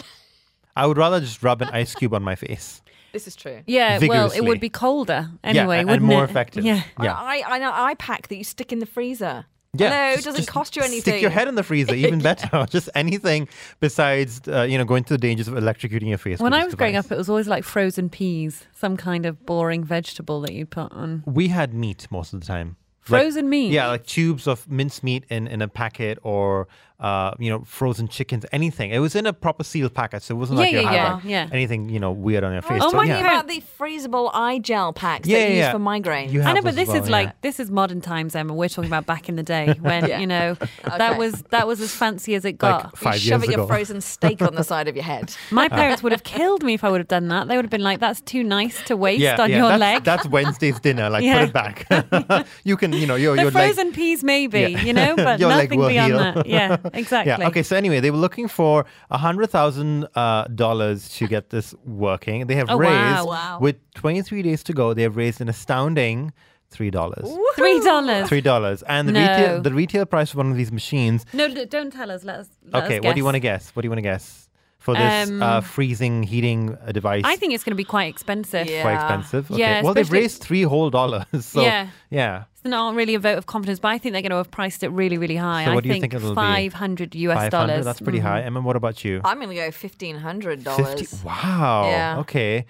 I 0.78 0.86
would 0.86 0.98
rather 0.98 1.20
just 1.20 1.42
rub 1.42 1.62
an 1.62 1.70
ice 1.70 1.96
cube 1.96 2.14
on 2.14 2.24
my 2.24 2.36
face. 2.36 2.82
This 3.14 3.26
is 3.26 3.36
true. 3.38 3.62
Yeah, 3.66 4.00
well, 4.06 4.32
it 4.32 4.42
would 4.42 4.60
be 4.60 4.70
colder 4.70 5.32
anyway, 5.44 5.78
yeah, 5.78 5.80
and, 5.80 5.90
wouldn't 5.90 6.04
and 6.04 6.04
more 6.04 6.24
it? 6.24 6.30
effective. 6.30 6.64
Yeah. 6.64 6.84
yeah. 7.02 7.14
I, 7.14 7.42
I 7.48 7.58
know 7.58 7.72
eye 7.74 7.96
pack 7.96 8.28
that 8.28 8.36
you 8.36 8.44
stick 8.44 8.72
in 8.72 8.78
the 8.78 8.86
freezer. 8.86 9.46
Yeah, 9.74 9.90
Hello, 9.90 10.20
it 10.20 10.24
doesn't 10.24 10.46
cost 10.46 10.76
you 10.76 10.84
anything. 10.84 11.02
Stick 11.02 11.22
your 11.22 11.32
head 11.32 11.48
in 11.48 11.56
the 11.56 11.64
freezer, 11.64 11.96
even 11.96 12.20
better. 12.32 12.68
just 12.70 12.90
anything 12.94 13.48
besides, 13.80 14.42
uh, 14.48 14.64
you 14.64 14.78
know, 14.78 14.86
going 14.86 15.04
to 15.06 15.14
the 15.14 15.18
dangers 15.18 15.48
of 15.48 15.56
electrocuting 15.56 16.10
your 16.10 16.18
face. 16.18 16.40
When 16.40 16.54
I 16.54 16.60
this 16.60 16.66
was 16.66 16.76
growing 16.76 16.96
up, 16.96 17.12
it 17.12 17.18
was 17.18 17.30
always 17.30 17.48
like 17.48 17.64
frozen 17.64 18.10
peas, 18.10 18.68
some 18.76 18.98
kind 18.98 19.26
of 19.26 19.46
boring 19.46 19.84
vegetable 19.84 20.42
that 20.42 20.54
you 20.54 20.66
put 20.66 20.92
on. 20.92 21.24
we 21.26 21.48
had 21.48 21.74
meat 21.74 22.08
most 22.12 22.34
of 22.34 22.42
the 22.42 22.46
time. 22.46 22.76
Frozen 23.02 23.50
meat? 23.50 23.72
Yeah, 23.72 23.88
like 23.88 24.06
tubes 24.06 24.48
of 24.48 24.70
minced 24.70 25.02
meat 25.04 25.24
in, 25.30 25.48
in 25.48 25.62
a 25.62 25.68
packet 25.68 26.20
or, 26.24 26.68
uh, 27.00 27.32
you 27.38 27.50
know, 27.50 27.62
frozen 27.64 28.08
chickens, 28.08 28.44
anything. 28.52 28.90
It 28.92 28.98
was 29.00 29.16
in 29.16 29.28
a 29.28 29.34
proper 29.34 29.64
sealed 29.64 29.94
packet, 29.94 30.24
so 30.24 30.36
it 30.36 30.40
wasn't 30.40 30.58
like 30.60 30.72
Yeah, 30.72 30.80
you 30.80 30.86
yeah, 30.86 30.94
yeah, 30.94 31.14
like 31.14 31.24
yeah. 31.26 31.50
anything, 31.52 31.90
you 31.90 32.00
know, 32.00 32.12
weird 32.12 32.44
on 32.44 32.54
your 32.54 32.64
face. 32.64 32.82
Oh, 32.84 32.90
So, 32.90 32.98
my 32.98 33.06
yeah. 33.06 33.20
about 33.20 33.48
the 33.48 33.62
freezable 33.80 34.32
eye 34.34 34.58
gel 34.60 34.94
packs 34.94 35.28
Yeah, 35.28 35.38
that 35.40 35.50
you 35.52 35.58
yeah, 35.58 35.66
use 35.68 35.72
for 35.74 35.80
migraine. 35.80 36.32
You 36.32 36.42
I 36.42 36.54
know, 36.54 36.62
but 36.64 36.74
this 36.76 36.88
well, 36.88 36.98
is 37.04 37.08
yeah. 37.08 37.12
like 37.18 37.42
this 37.42 37.60
is 37.60 37.70
modern 37.70 38.02
times, 38.02 38.36
Emma. 38.36 38.54
We're 38.54 38.68
talking 38.70 38.90
about 38.90 39.06
back 39.06 39.30
in 39.30 39.36
the 39.36 39.44
day 39.44 39.76
when 39.82 40.08
Yeah. 40.08 40.20
you 40.20 40.26
know 40.28 40.56
that 40.84 41.12
Okay. 41.12 41.18
was 41.20 41.44
that 41.52 41.68
was 41.68 41.82
as 41.82 41.94
fancy 41.94 42.34
as 42.34 42.46
it 42.46 42.54
got. 42.58 43.00
Like 43.04 43.16
You 43.16 43.20
shove 43.22 43.42
years 43.44 43.54
it 43.54 43.58
your 43.58 43.68
frozen 43.68 44.02
steak 44.02 44.42
on 44.42 44.56
the 44.56 44.64
side 44.72 44.88
of 44.88 44.96
your 44.96 45.04
head. 45.06 45.36
My 45.52 45.70
parents 45.70 46.02
would 46.02 46.12
have 46.12 46.24
killed 46.24 46.64
me 46.64 46.74
if 46.74 46.84
I 46.84 46.90
would 46.90 47.00
have 47.00 47.08
done 47.08 47.28
that. 47.28 47.48
They 47.48 47.56
would 47.58 47.66
have 47.66 47.70
been 47.72 47.84
like, 47.84 48.00
"That's 48.00 48.22
too 48.22 48.44
nice 48.44 48.82
to 48.86 48.98
waste 48.98 49.22
yeah, 49.22 49.40
on 49.40 49.52
yeah, 49.52 49.58
your 49.58 49.70
that's, 49.70 49.80
leg." 49.80 50.04
That's 50.04 50.28
Wednesday's 50.28 50.80
dinner. 50.80 51.10
Like, 51.12 51.24
Yeah. 51.24 51.46
put 51.46 51.50
it 51.50 51.54
back. 51.54 52.48
you 52.64 52.76
can, 52.76 52.92
you 52.94 53.06
know, 53.06 53.16
your, 53.16 53.36
the 53.36 53.44
your 53.44 53.52
leg. 53.52 53.76
frozen 53.76 53.92
peas, 53.92 54.24
maybe, 54.24 54.60
Yeah. 54.62 54.68
you 54.82 54.94
know, 54.94 55.16
but 55.16 55.40
Your 55.40 55.50
leg 55.50 55.70
nothing 55.70 55.88
beyond 55.88 56.12
heal. 56.14 56.18
that. 56.18 56.46
Yeah, 56.48 56.78
exactly. 57.04 57.36
Yeah. 57.40 57.48
Okay. 57.50 57.64
So 57.64 57.76
anyway, 57.76 58.00
they 58.00 58.12
were 58.12 58.18
looking 58.18 58.48
for 58.48 58.86
a 59.12 59.18
hundred 59.18 59.48
thousand 59.50 60.08
uh, 60.16 60.46
dollars 60.56 61.10
to 61.18 61.28
get 61.28 61.50
this 61.50 61.74
working. 61.86 62.48
They 62.48 62.56
have 62.56 62.70
Oh, 62.70 62.78
raised 62.78 62.92
wow. 62.94 63.26
Wow. 63.28 63.60
with 63.62 63.76
twenty 63.94 64.22
three 64.22 64.42
days 64.42 64.64
to 64.64 64.74
go. 64.74 64.94
They 64.94 65.04
have 65.04 65.16
raised 65.18 65.42
an 65.42 65.50
astounding 65.50 66.34
three 66.70 66.90
dollars. 66.92 67.28
Three 67.56 67.80
dollars. 67.80 68.28
Three 68.30 68.42
dollars, 68.42 68.84
and 68.84 69.08
the 69.08 69.14
No. 69.14 69.22
retail 69.22 69.62
the 69.62 69.74
retail 69.74 70.06
price 70.06 70.32
of 70.32 70.38
one 70.38 70.52
of 70.52 70.58
these 70.58 70.72
machines. 70.72 71.26
No, 71.34 71.48
don't 71.66 71.92
tell 71.92 72.12
us. 72.12 72.24
Let 72.24 72.40
us. 72.40 72.50
Let 72.74 72.84
okay. 72.84 72.98
us 73.00 73.04
What 73.06 73.14
do 73.16 73.20
you 73.20 73.26
want 73.26 73.36
to 73.36 73.40
guess. 73.40 73.72
What 73.76 73.82
do 73.82 73.86
you 73.88 73.92
want 73.92 74.00
to 74.00 74.10
guess 74.14 74.50
for 74.80 74.94
this 74.94 75.30
Um, 75.30 75.42
uh, 75.42 75.62
freezing 75.62 76.24
heating 76.24 76.78
uh, 76.86 76.92
device? 76.92 77.24
I 77.26 77.36
think 77.36 77.54
it's 77.54 77.64
going 77.64 77.72
to 77.72 77.78
be 77.78 77.84
quite 77.84 78.10
expensive. 78.10 78.68
Yeah. 78.70 78.82
quite 78.82 78.96
expensive. 78.96 79.50
Okay. 79.52 79.60
Yeah, 79.60 79.82
well, 79.82 79.94
they've 79.94 80.12
raised 80.12 80.42
three 80.42 80.64
whole 80.64 80.90
dollars. 80.90 81.26
So 81.42 81.62
Yeah. 81.62 81.88
yeah. 82.10 82.44
It's 82.68 82.72
not 82.72 82.96
really 82.96 83.16
a 83.16 83.20
vote 83.20 83.38
of 83.38 83.46
confidence, 83.46 83.80
but 83.80 83.88
I 83.90 83.98
think 83.98 84.12
they're 84.14 84.22
going 84.22 84.32
to 84.32 84.38
have 84.38 84.52
priced 84.52 84.84
it 84.84 84.90
really, 84.90 85.18
really 85.18 85.38
high. 85.38 85.64
So 85.66 85.72
I 85.72 85.80
do 85.80 85.88
you 85.88 86.00
think 86.02 86.14
it'll 86.14 86.32
be? 86.32 86.36
five 86.36 86.74
hundred 86.74 87.16
US 87.16 87.36
500, 87.38 87.50
dollars. 87.52 87.86
That's 87.86 88.02
pretty 88.02 88.20
Mhm. 88.20 88.24
high. 88.24 88.42
Emma, 88.42 88.60
what 88.62 88.76
about 88.76 89.06
you? 89.06 89.22
I'm 89.24 89.38
going 89.38 89.48
to 89.50 89.56
go 89.56 89.72
$1,500. 89.72 90.76
50 90.98 91.26
Wow. 91.26 91.90
Yeah. 91.90 92.18
Okay. 92.20 92.66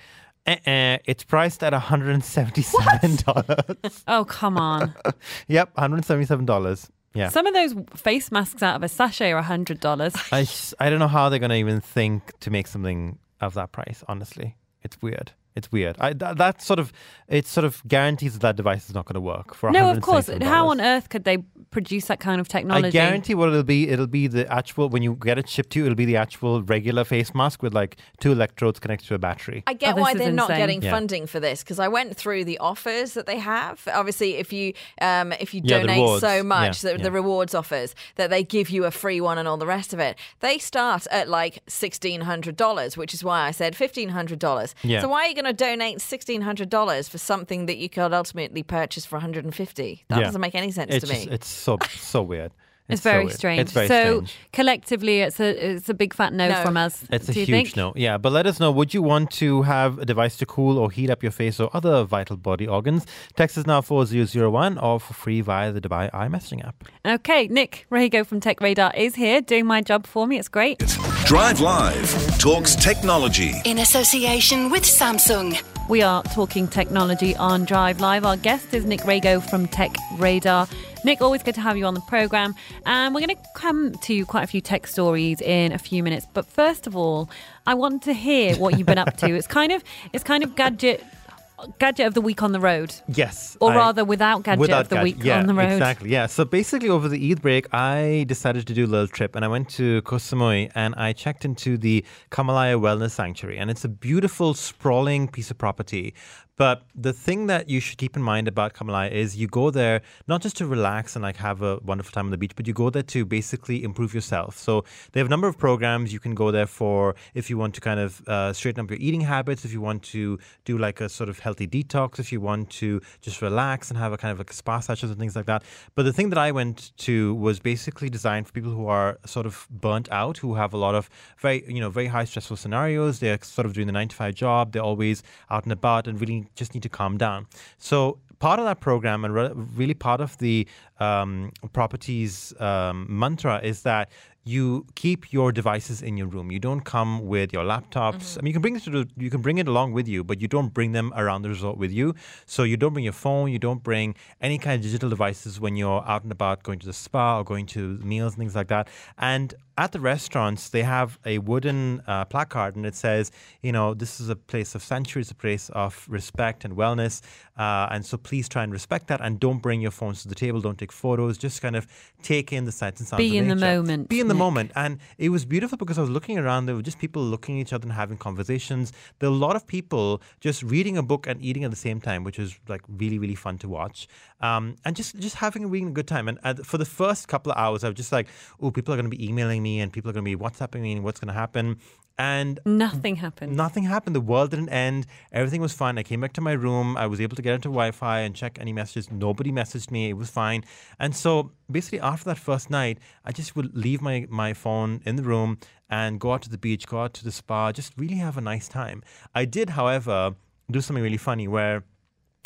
Uh-uh. 0.46 0.98
It's 1.06 1.24
priced 1.24 1.64
at 1.64 1.74
$177. 1.74 4.04
Oh 4.08 4.24
come 4.26 4.58
on! 4.58 4.94
yep, 5.48 5.74
$177. 5.76 6.90
Yeah. 7.14 7.30
Some 7.30 7.48
of 7.48 7.54
those 7.56 7.74
face 7.96 8.32
masks 8.32 8.62
out 8.62 8.76
of 8.76 8.84
a 8.84 8.88
sachet 8.88 9.32
are 9.32 9.42
hundred 9.42 9.80
dollars. 9.80 10.14
I, 10.32 10.46
I 10.80 10.90
don't 10.92 11.00
know 11.00 11.08
how 11.08 11.30
they're 11.30 11.40
going 11.40 11.50
to 11.50 11.56
even 11.58 11.82
think 11.82 12.38
to 12.42 12.52
make 12.52 12.68
something 12.68 13.18
of 13.42 13.56
that 13.56 13.72
price, 13.72 14.04
honestly. 14.08 14.56
It's 14.84 15.02
weird. 15.02 15.32
It's 15.58 15.72
weird. 15.72 15.96
I, 16.00 16.14
that, 16.14 16.38
that 16.38 16.62
sort 16.62 16.80
of 16.80 16.94
it 17.28 17.46
sort 17.48 17.66
of 17.66 17.82
guarantees 17.88 18.34
that 18.34 18.42
that 18.42 18.56
device 18.56 18.88
is 18.88 18.94
not 18.96 19.06
going 19.06 19.16
to 19.16 19.22
work 19.22 19.54
for 19.54 19.70
No, 19.72 19.90
of 19.90 20.00
course. 20.02 20.30
How 20.42 20.70
on 20.70 20.80
earth 20.80 21.10
could 21.10 21.24
they 21.26 21.40
produce 21.72 22.06
that 22.06 22.20
kind 22.22 22.40
of 22.40 22.48
technology? 22.48 22.88
I 22.88 22.92
guarantee 22.92 23.36
what 23.36 23.50
it'll 23.50 23.64
be. 23.64 23.90
It'll 23.90 24.08
be 24.08 24.28
the 24.28 24.50
actual 24.52 24.88
when 24.88 25.02
you 25.04 25.16
get 25.16 25.38
it 25.38 25.50
shipped 25.50 25.72
to 25.72 25.80
you. 25.80 25.86
It'll 25.86 25.96
be 25.96 26.06
the 26.06 26.16
actual 26.16 26.64
regular 26.64 27.04
face 27.04 27.34
mask 27.36 27.62
with 27.64 27.74
like 27.74 27.98
two 28.22 28.32
electrodes 28.32 28.80
connected 28.80 29.08
to 29.08 29.16
a 29.16 29.18
battery. 29.20 29.64
I 29.68 29.72
Oh, 29.72 29.74
get 29.74 29.96
this 29.96 30.02
why 30.04 30.14
they're 30.14 30.32
not 30.32 30.50
getting 30.50 30.82
Yeah. 30.82 30.92
funding 30.92 31.26
for 31.28 31.40
this 31.42 31.64
because 31.64 31.80
I 31.80 31.88
went 31.88 32.16
through 32.16 32.46
the 32.46 32.60
offers 32.60 33.14
that 33.16 33.26
they 33.26 33.40
have. 33.40 33.86
Obviously, 33.94 34.36
if 34.36 34.54
you 34.54 34.74
um, 35.02 35.34
if 35.34 35.54
you 35.54 35.62
Yeah, 35.64 35.80
donate 35.80 36.22
so 36.22 36.44
much, 36.44 36.84
Yeah, 36.84 36.92
the, 36.92 36.98
yeah. 36.98 37.04
the 37.04 37.12
rewards 37.12 37.54
offers 37.56 37.96
that 38.16 38.30
they 38.30 38.44
give 38.44 38.70
you 38.70 38.86
a 38.86 38.92
free 38.92 39.20
one 39.20 39.38
and 39.38 39.48
all 39.48 39.58
the 39.58 39.68
rest 39.68 39.92
of 39.94 40.00
it, 40.00 40.18
they 40.40 40.60
start 40.60 41.08
at 41.12 41.28
like 41.28 41.60
sixteen 41.68 42.22
hundred 42.22 42.56
dollars, 42.56 42.96
which 42.96 43.14
is 43.14 43.24
why 43.24 43.42
I 43.48 43.52
said 43.52 43.76
fifteen 43.76 44.10
hundred 44.10 44.40
dollars. 44.40 44.76
Yeah. 44.84 45.02
So 45.02 45.10
why 45.10 45.26
are 45.26 45.28
you 45.28 45.36
going 45.36 45.46
to 45.48 45.54
donate 45.66 46.02
sixteen 46.02 46.42
hundred 46.42 46.70
dollars 46.70 47.08
for 47.10 47.18
something 47.18 47.66
that 47.68 47.78
you 47.78 47.90
could 47.90 48.14
ultimately 48.14 48.64
purchase 48.64 49.06
for 49.06 49.16
one 49.16 49.22
hundred 49.22 49.46
and 49.46 49.54
fifty? 49.56 50.04
That 50.10 50.20
Yeah. 50.20 50.26
doesn't 50.26 50.42
make 50.42 50.56
any 50.56 50.72
sense 50.72 50.94
It's 50.94 51.08
to 51.08 51.14
me. 51.14 51.28
it's 51.32 51.48
so 51.48 51.78
so 51.96 52.22
weird. 52.24 52.52
It's, 52.90 53.02
so 53.02 53.12
very 53.12 53.26
weird. 53.26 53.36
strange. 53.36 53.60
It's 53.62 53.72
very 53.74 53.88
so 53.88 54.04
strange. 54.04 54.36
collectively, 54.54 55.20
it's 55.22 55.40
a 55.40 55.50
it's 55.72 55.90
a 55.90 55.94
big 55.94 56.14
fat 56.14 56.32
no, 56.34 56.48
No. 56.48 56.62
from 56.64 56.78
us. 56.78 57.04
It's 57.12 57.28
a 57.30 57.34
huge 57.34 57.50
think? 57.50 57.76
no. 57.76 57.94
Yeah, 57.96 58.18
but 58.18 58.32
let 58.32 58.46
us 58.46 58.60
know. 58.60 58.72
Would 58.72 58.94
you 58.94 59.02
want 59.04 59.32
to 59.32 59.64
have 59.64 60.00
a 60.00 60.06
device 60.06 60.38
to 60.38 60.46
cool 60.46 60.78
or 60.78 60.90
heat 60.90 61.10
up 61.10 61.22
your 61.22 61.32
face 61.34 61.60
or 61.60 61.70
other 61.74 62.04
vital 62.06 62.38
body 62.38 62.66
organs? 62.68 63.06
Text 63.36 63.58
us 63.58 63.66
now 63.66 63.82
4001 63.82 64.78
or 64.78 65.00
for 65.00 65.14
free 65.14 65.42
via 65.42 65.72
the 65.72 65.82
Dubai 65.82 66.10
iMessaging 66.12 66.66
app. 66.66 66.84
Okay, 67.06 67.48
Nick 67.50 67.86
Rego 67.92 68.26
from 68.26 68.40
Tech 68.40 68.62
Radar 68.62 68.94
is 68.96 69.16
here 69.16 69.42
doing 69.42 69.66
my 69.66 69.82
job 69.82 70.08
for 70.08 70.26
me. 70.28 70.38
It's 70.40 70.48
great. 70.50 70.80
Drive 71.26 71.60
Live 71.60 72.38
talks 72.40 72.76
technology. 72.76 73.54
In 73.66 73.80
association 73.80 74.70
with 74.70 74.84
Samsung. 74.84 75.62
We 75.90 76.02
are 76.02 76.22
talking 76.22 76.68
technology 76.68 77.34
on 77.38 77.64
Drive 77.64 78.02
Live. 78.02 78.26
Our 78.26 78.36
guest 78.36 78.74
is 78.74 78.84
Nick 78.84 79.00
Rego 79.02 79.42
from 79.50 79.68
Tech 79.68 79.96
Radar. 80.18 80.68
Nick, 81.06 81.22
always 81.22 81.44
good 81.44 81.56
to 81.56 81.62
have 81.62 81.78
you 81.78 81.86
on 81.86 81.94
the 81.94 82.02
program. 82.02 82.56
And 82.86 83.16
we're 83.16 83.26
going 83.26 83.38
to 83.38 83.42
come 83.56 83.94
to 83.94 84.26
quite 84.26 84.44
a 84.44 84.48
few 84.48 84.60
tech 84.60 84.86
stories 84.86 85.40
in 85.40 85.72
a 85.72 85.78
few 85.78 86.04
minutes. 86.04 86.28
But 86.34 86.46
first 86.46 86.88
of 86.88 86.98
all, 86.98 87.30
I 87.66 87.74
want 87.74 88.04
to 88.04 88.14
hear 88.14 88.58
what 88.58 88.78
you've 88.78 88.86
been 88.86 88.98
up 88.98 89.16
to. 89.18 89.34
It's 89.34 89.48
kind 89.48 89.72
of 89.72 89.82
it's 90.12 90.26
kind 90.26 90.44
of 90.44 90.58
gadget 90.58 91.06
gadget 91.80 92.06
of 92.08 92.14
the 92.14 92.22
week 92.22 92.44
on 92.44 92.52
the 92.52 92.60
road. 92.60 92.94
Yes. 93.08 93.58
Or 93.60 93.72
I- 93.72 93.76
rather, 93.76 94.06
without 94.06 94.44
gadget 94.44 94.60
without 94.60 94.82
of 94.82 94.90
the 94.90 94.96
gadget. 94.96 95.18
week 95.18 95.24
yeah, 95.26 95.40
on 95.40 95.48
the 95.48 95.54
road. 95.54 95.72
Exactly. 95.72 96.10
Yeah. 96.10 96.28
So 96.28 96.46
basically, 96.46 96.90
over 96.90 97.08
the 97.10 97.32
Eid 97.32 97.42
break, 97.42 97.68
I 97.74 98.26
decided 98.28 98.68
to 98.68 98.74
do 98.74 98.86
a 98.86 98.88
little 98.88 99.08
trip, 99.08 99.36
and 99.36 99.44
I 99.44 99.48
went 99.48 99.70
to 99.72 100.02
Koh 100.04 100.18
Samui, 100.18 100.72
and 100.76 100.94
I 100.96 101.14
checked 101.14 101.46
into 101.46 101.78
the 101.78 102.06
Kamalaya 102.32 102.80
Wellness 102.80 103.12
Sanctuary, 103.12 103.58
and 103.58 103.70
it's 103.70 103.84
a 103.86 103.90
beautiful, 103.90 104.54
sprawling 104.54 105.28
piece 105.28 105.52
of 105.52 105.58
property. 105.58 106.14
But 106.58 106.88
the 106.96 107.14
thing 107.14 107.46
that 107.48 107.70
you 107.70 107.80
should 107.80 108.00
keep 108.00 108.16
in 108.16 108.24
mind 108.24 108.48
about 108.48 108.74
Kamalaya 108.74 109.12
is 109.12 109.38
you 109.38 109.48
go 109.48 109.70
there 109.70 110.02
not 110.28 110.42
just 110.42 110.58
to 110.58 110.66
relax 110.66 111.16
and 111.16 111.22
like 111.22 111.38
have 111.38 111.62
a 111.62 111.78
wonderful 111.86 112.12
time 112.12 112.26
on 112.26 112.32
the 112.32 112.38
beach, 112.38 112.54
but 112.56 112.66
you 112.66 112.74
go 112.74 112.90
there 112.90 113.04
to 113.04 113.26
basically 113.26 113.84
improve 113.84 114.16
yourself. 114.16 114.58
So 114.58 114.84
they 115.12 115.20
have 115.20 115.28
a 115.28 115.30
number 115.30 115.48
of 115.48 115.60
programs 115.60 116.12
you 116.12 116.20
can 116.20 116.34
go 116.34 116.50
there 116.50 116.66
for 116.66 117.16
if 117.36 117.52
you 117.52 117.60
want 117.60 117.76
to 117.76 117.82
kind 117.82 118.00
of 118.00 118.28
uh, 118.28 118.54
straighten 118.54 118.84
up 118.84 118.90
your 118.90 119.00
eating 119.00 119.22
habits, 119.22 119.66
if 119.66 119.72
you 119.72 119.82
want 119.82 120.02
to 120.04 120.40
do 120.66 120.80
like 120.80 121.00
a 121.00 121.10
sort 121.10 121.30
of 121.30 121.38
healthy 121.38 121.68
detox, 121.68 122.18
if 122.18 122.32
you 122.32 122.42
want 122.42 122.72
to 122.72 123.02
just 123.22 123.40
relax 123.44 123.92
and 123.92 124.00
have 124.00 124.12
a 124.12 124.18
kind 124.18 124.32
of 124.32 124.40
like 124.40 124.52
spa 124.52 124.80
sessions 124.80 125.12
and 125.12 125.20
things 125.20 125.36
like 125.36 125.46
that. 125.46 125.62
But 125.94 126.04
the 126.04 126.14
thing 126.14 126.30
that 126.30 126.40
I 126.40 126.52
went 126.52 126.92
to 126.98 127.36
was 127.36 127.60
basically 127.60 128.10
designed 128.10 128.48
for 128.48 128.54
people 128.54 128.72
who 128.72 128.88
are 128.88 129.20
sort 129.28 129.46
of 129.46 129.68
burnt 129.70 130.12
out, 130.12 130.40
who 130.40 130.56
have 130.56 130.74
a 130.74 130.78
lot 130.78 130.96
of 130.96 131.08
very, 131.38 131.64
you 131.68 131.80
know, 131.80 131.92
very 131.92 132.08
high 132.08 132.26
stressful 132.26 132.58
scenarios. 132.58 133.20
They're 133.20 133.38
sort 133.44 133.68
of 133.68 133.74
doing 133.74 133.86
the 133.86 133.94
nine 133.94 134.08
to 134.08 134.16
five 134.16 134.34
job. 134.34 134.72
They're 134.72 134.82
always 134.82 135.22
out 135.52 135.64
and 135.64 135.72
about 135.72 136.08
and 136.08 136.20
really 136.20 136.47
just 136.56 136.74
need 136.74 136.84
to 136.84 136.90
calm 136.90 137.18
down. 137.18 137.48
So 137.78 138.20
part 138.40 138.60
of 138.60 138.66
that 138.66 138.80
program 138.80 139.26
and 139.26 139.34
re- 139.34 139.52
really 139.54 139.94
part 139.94 140.22
of 140.22 140.38
the 140.38 140.68
um, 141.00 141.52
properties 141.74 142.54
um, 142.60 143.06
mantra 143.10 143.60
is 143.64 143.82
that 143.84 144.10
you 144.44 144.86
keep 144.96 145.34
your 145.34 145.52
devices 145.52 146.02
in 146.02 146.16
your 146.16 146.28
room. 146.28 146.52
You 146.52 146.60
don't 146.60 146.80
come 146.80 147.28
with 147.28 147.52
your 147.52 147.66
laptops. 147.66 148.38
I 148.38 148.42
mean, 148.42 148.52
you 148.52 148.54
can 148.54 148.62
bring 148.62 148.78
it 148.78 148.84
to 148.84 148.90
the, 148.90 149.10
you 149.18 149.30
can 149.30 149.42
bring 149.42 149.58
it 149.58 149.68
along 149.68 149.92
with 149.92 150.08
you, 150.08 150.24
but 150.24 150.40
you 150.40 150.48
don't 150.48 150.74
bring 150.74 150.94
them 150.94 151.12
around 151.18 151.42
the 151.42 151.50
resort 151.50 151.78
with 151.78 151.92
you. 151.92 152.16
So 152.46 152.64
you 152.64 152.78
don't 152.78 152.94
bring 152.94 153.04
your 153.04 153.14
phone. 153.14 153.52
You 153.52 153.60
don't 153.60 153.84
bring 153.84 154.16
any 154.40 154.58
kind 154.58 154.76
of 154.76 154.82
digital 154.82 155.10
devices 155.10 155.60
when 155.60 155.76
you're 155.76 156.02
out 156.08 156.24
and 156.24 156.32
about, 156.32 156.64
going 156.64 156.80
to 156.80 156.86
the 156.86 156.94
spa 156.94 157.40
or 157.40 157.44
going 157.44 157.66
to 157.68 157.98
meals 157.98 158.34
and 158.34 158.40
things 158.40 158.56
like 158.56 158.70
that. 158.70 158.88
And 159.18 159.54
at 159.78 159.92
the 159.92 160.00
restaurants, 160.00 160.70
they 160.70 160.82
have 160.84 161.20
a 161.26 161.38
wooden 161.38 162.02
uh, 162.08 162.26
placard 162.26 162.76
and 162.76 162.86
it 162.86 162.96
says, 162.96 163.32
you 163.62 163.72
know, 163.72 163.94
this 163.94 164.20
is 164.20 164.28
a 164.30 164.36
place 164.36 164.74
of 164.74 164.82
sanctuary, 164.84 165.22
it's 165.22 165.32
a 165.32 165.36
place 165.36 165.70
of 165.70 166.06
respect 166.10 166.66
and 166.66 166.76
wellness. 166.76 167.22
Uh, 167.58 167.88
and 167.92 168.06
so 168.06 168.18
please 168.18 168.50
try 168.50 168.64
and 168.64 168.72
respect 168.72 169.08
that 169.08 169.22
and 169.22 169.40
don't 169.40 169.60
bring 169.62 169.82
your 169.82 169.92
phones 169.92 170.22
to 170.24 170.28
the 170.28 170.36
table, 170.36 170.62
don't 170.62 170.78
take 170.78 170.92
photos, 170.92 171.38
just 171.38 171.62
kind 171.62 171.76
of 171.76 171.86
take 172.24 172.52
in 172.52 172.66
the 172.66 172.72
sights 172.72 173.00
and 173.00 173.08
sounds 173.08 173.20
Be 173.20 173.38
in 173.38 173.48
the 173.48 173.56
moment, 173.56 174.10
Be 174.10 174.20
in 174.20 174.28
the 174.28 174.34
Nick. 174.34 174.40
moment. 174.40 174.72
And 174.76 175.00
it 175.18 175.30
was 175.30 175.46
beautiful 175.46 175.78
because 175.78 175.98
I 175.98 176.02
was 176.02 176.10
looking 176.10 176.38
around, 176.40 176.66
there 176.66 176.76
were 176.76 176.82
just 176.82 177.00
people 177.00 177.22
looking 177.22 177.60
at 177.60 177.68
each 177.68 177.74
other 177.74 177.86
and 177.86 177.94
having 177.94 178.18
conversations. 178.18 178.92
There 179.20 179.30
were 179.30 179.36
a 179.36 179.40
lot 179.40 179.56
of 179.56 179.66
people 179.68 180.22
just 180.40 180.64
reading 180.64 180.98
a 180.98 181.04
book 181.04 181.28
and 181.28 181.42
eating 181.42 181.64
at 181.64 181.70
the 181.72 181.78
same 181.78 182.02
time, 182.02 182.24
which 182.24 182.40
was 182.40 182.60
like 182.68 182.82
really, 182.88 183.20
really 183.20 183.36
fun 183.36 183.58
to 183.60 183.70
watch. 183.70 184.08
Um, 184.42 184.76
and 184.86 184.96
just, 184.96 185.18
just 185.20 185.36
having 185.36 185.64
a 185.66 185.68
really 185.68 185.92
good 185.92 186.08
time. 186.08 186.28
And 186.28 186.40
uh, 186.44 186.56
for 186.64 186.78
the 186.78 186.86
first 186.86 187.28
couple 187.28 187.52
of 187.52 187.58
hours, 187.58 187.84
I 187.84 187.88
was 187.90 187.96
just 187.96 188.12
like, 188.12 188.28
oh, 188.62 188.72
people 188.72 188.94
are 188.94 188.98
going 188.98 189.10
to 189.10 189.16
be 189.16 189.28
emailing 189.28 189.64
me 189.64 189.67
and 189.82 189.92
people 189.92 190.10
are 190.10 190.14
going 190.18 190.26
to 190.26 190.38
be 190.38 190.42
WhatsApping 190.44 190.82
me 190.82 190.92
and 190.94 191.04
what's 191.04 191.20
going 191.20 191.34
to 191.34 191.40
happen. 191.46 191.66
And 192.18 192.60
Nothing 192.66 193.16
happened. 193.18 193.56
Nothing 193.56 193.84
happened. 193.84 194.16
The 194.16 194.28
world 194.32 194.50
didn't 194.52 194.70
end. 194.70 195.06
Everything 195.32 195.62
was 195.62 195.74
fine. 195.74 196.00
I 196.00 196.04
came 196.04 196.22
back 196.22 196.34
to 196.34 196.42
my 196.42 196.54
room. 196.54 196.98
I 196.98 197.06
was 197.06 197.22
able 197.22 197.36
to 197.36 197.44
get 197.44 197.54
into 197.54 197.70
Wi 197.70 197.92
Fi 197.92 198.20
and 198.26 198.36
check 198.36 198.58
any 198.60 198.74
messages. 198.74 199.12
Nobody 199.12 199.52
messaged 199.52 199.92
me. 199.92 200.10
It 200.10 200.18
was 200.24 200.30
fine. 200.30 200.64
And 201.00 201.16
so 201.16 201.52
basically, 201.70 202.00
after 202.00 202.26
that 202.30 202.40
first 202.40 202.72
night, 202.72 202.98
I 203.24 203.32
just 203.32 203.56
would 203.56 203.78
leave 203.78 204.02
my, 204.02 204.26
my 204.30 204.54
phone 204.54 205.02
in 205.06 205.16
the 205.16 205.24
room 205.24 205.60
and 205.90 206.20
go 206.20 206.34
out 206.34 206.42
to 206.44 206.50
the 206.50 206.58
beach, 206.58 206.88
go 206.88 207.04
out 207.04 207.14
to 207.16 207.24
the 207.24 207.32
spa, 207.32 207.72
just 207.72 207.94
really 207.98 208.16
have 208.16 208.36
a 208.38 208.42
nice 208.42 208.68
time. 208.68 209.04
I 209.36 209.46
did, 209.46 209.72
however, 209.72 210.36
do 210.72 210.82
something 210.82 211.04
really 211.04 211.18
funny 211.18 211.48
where 211.48 211.84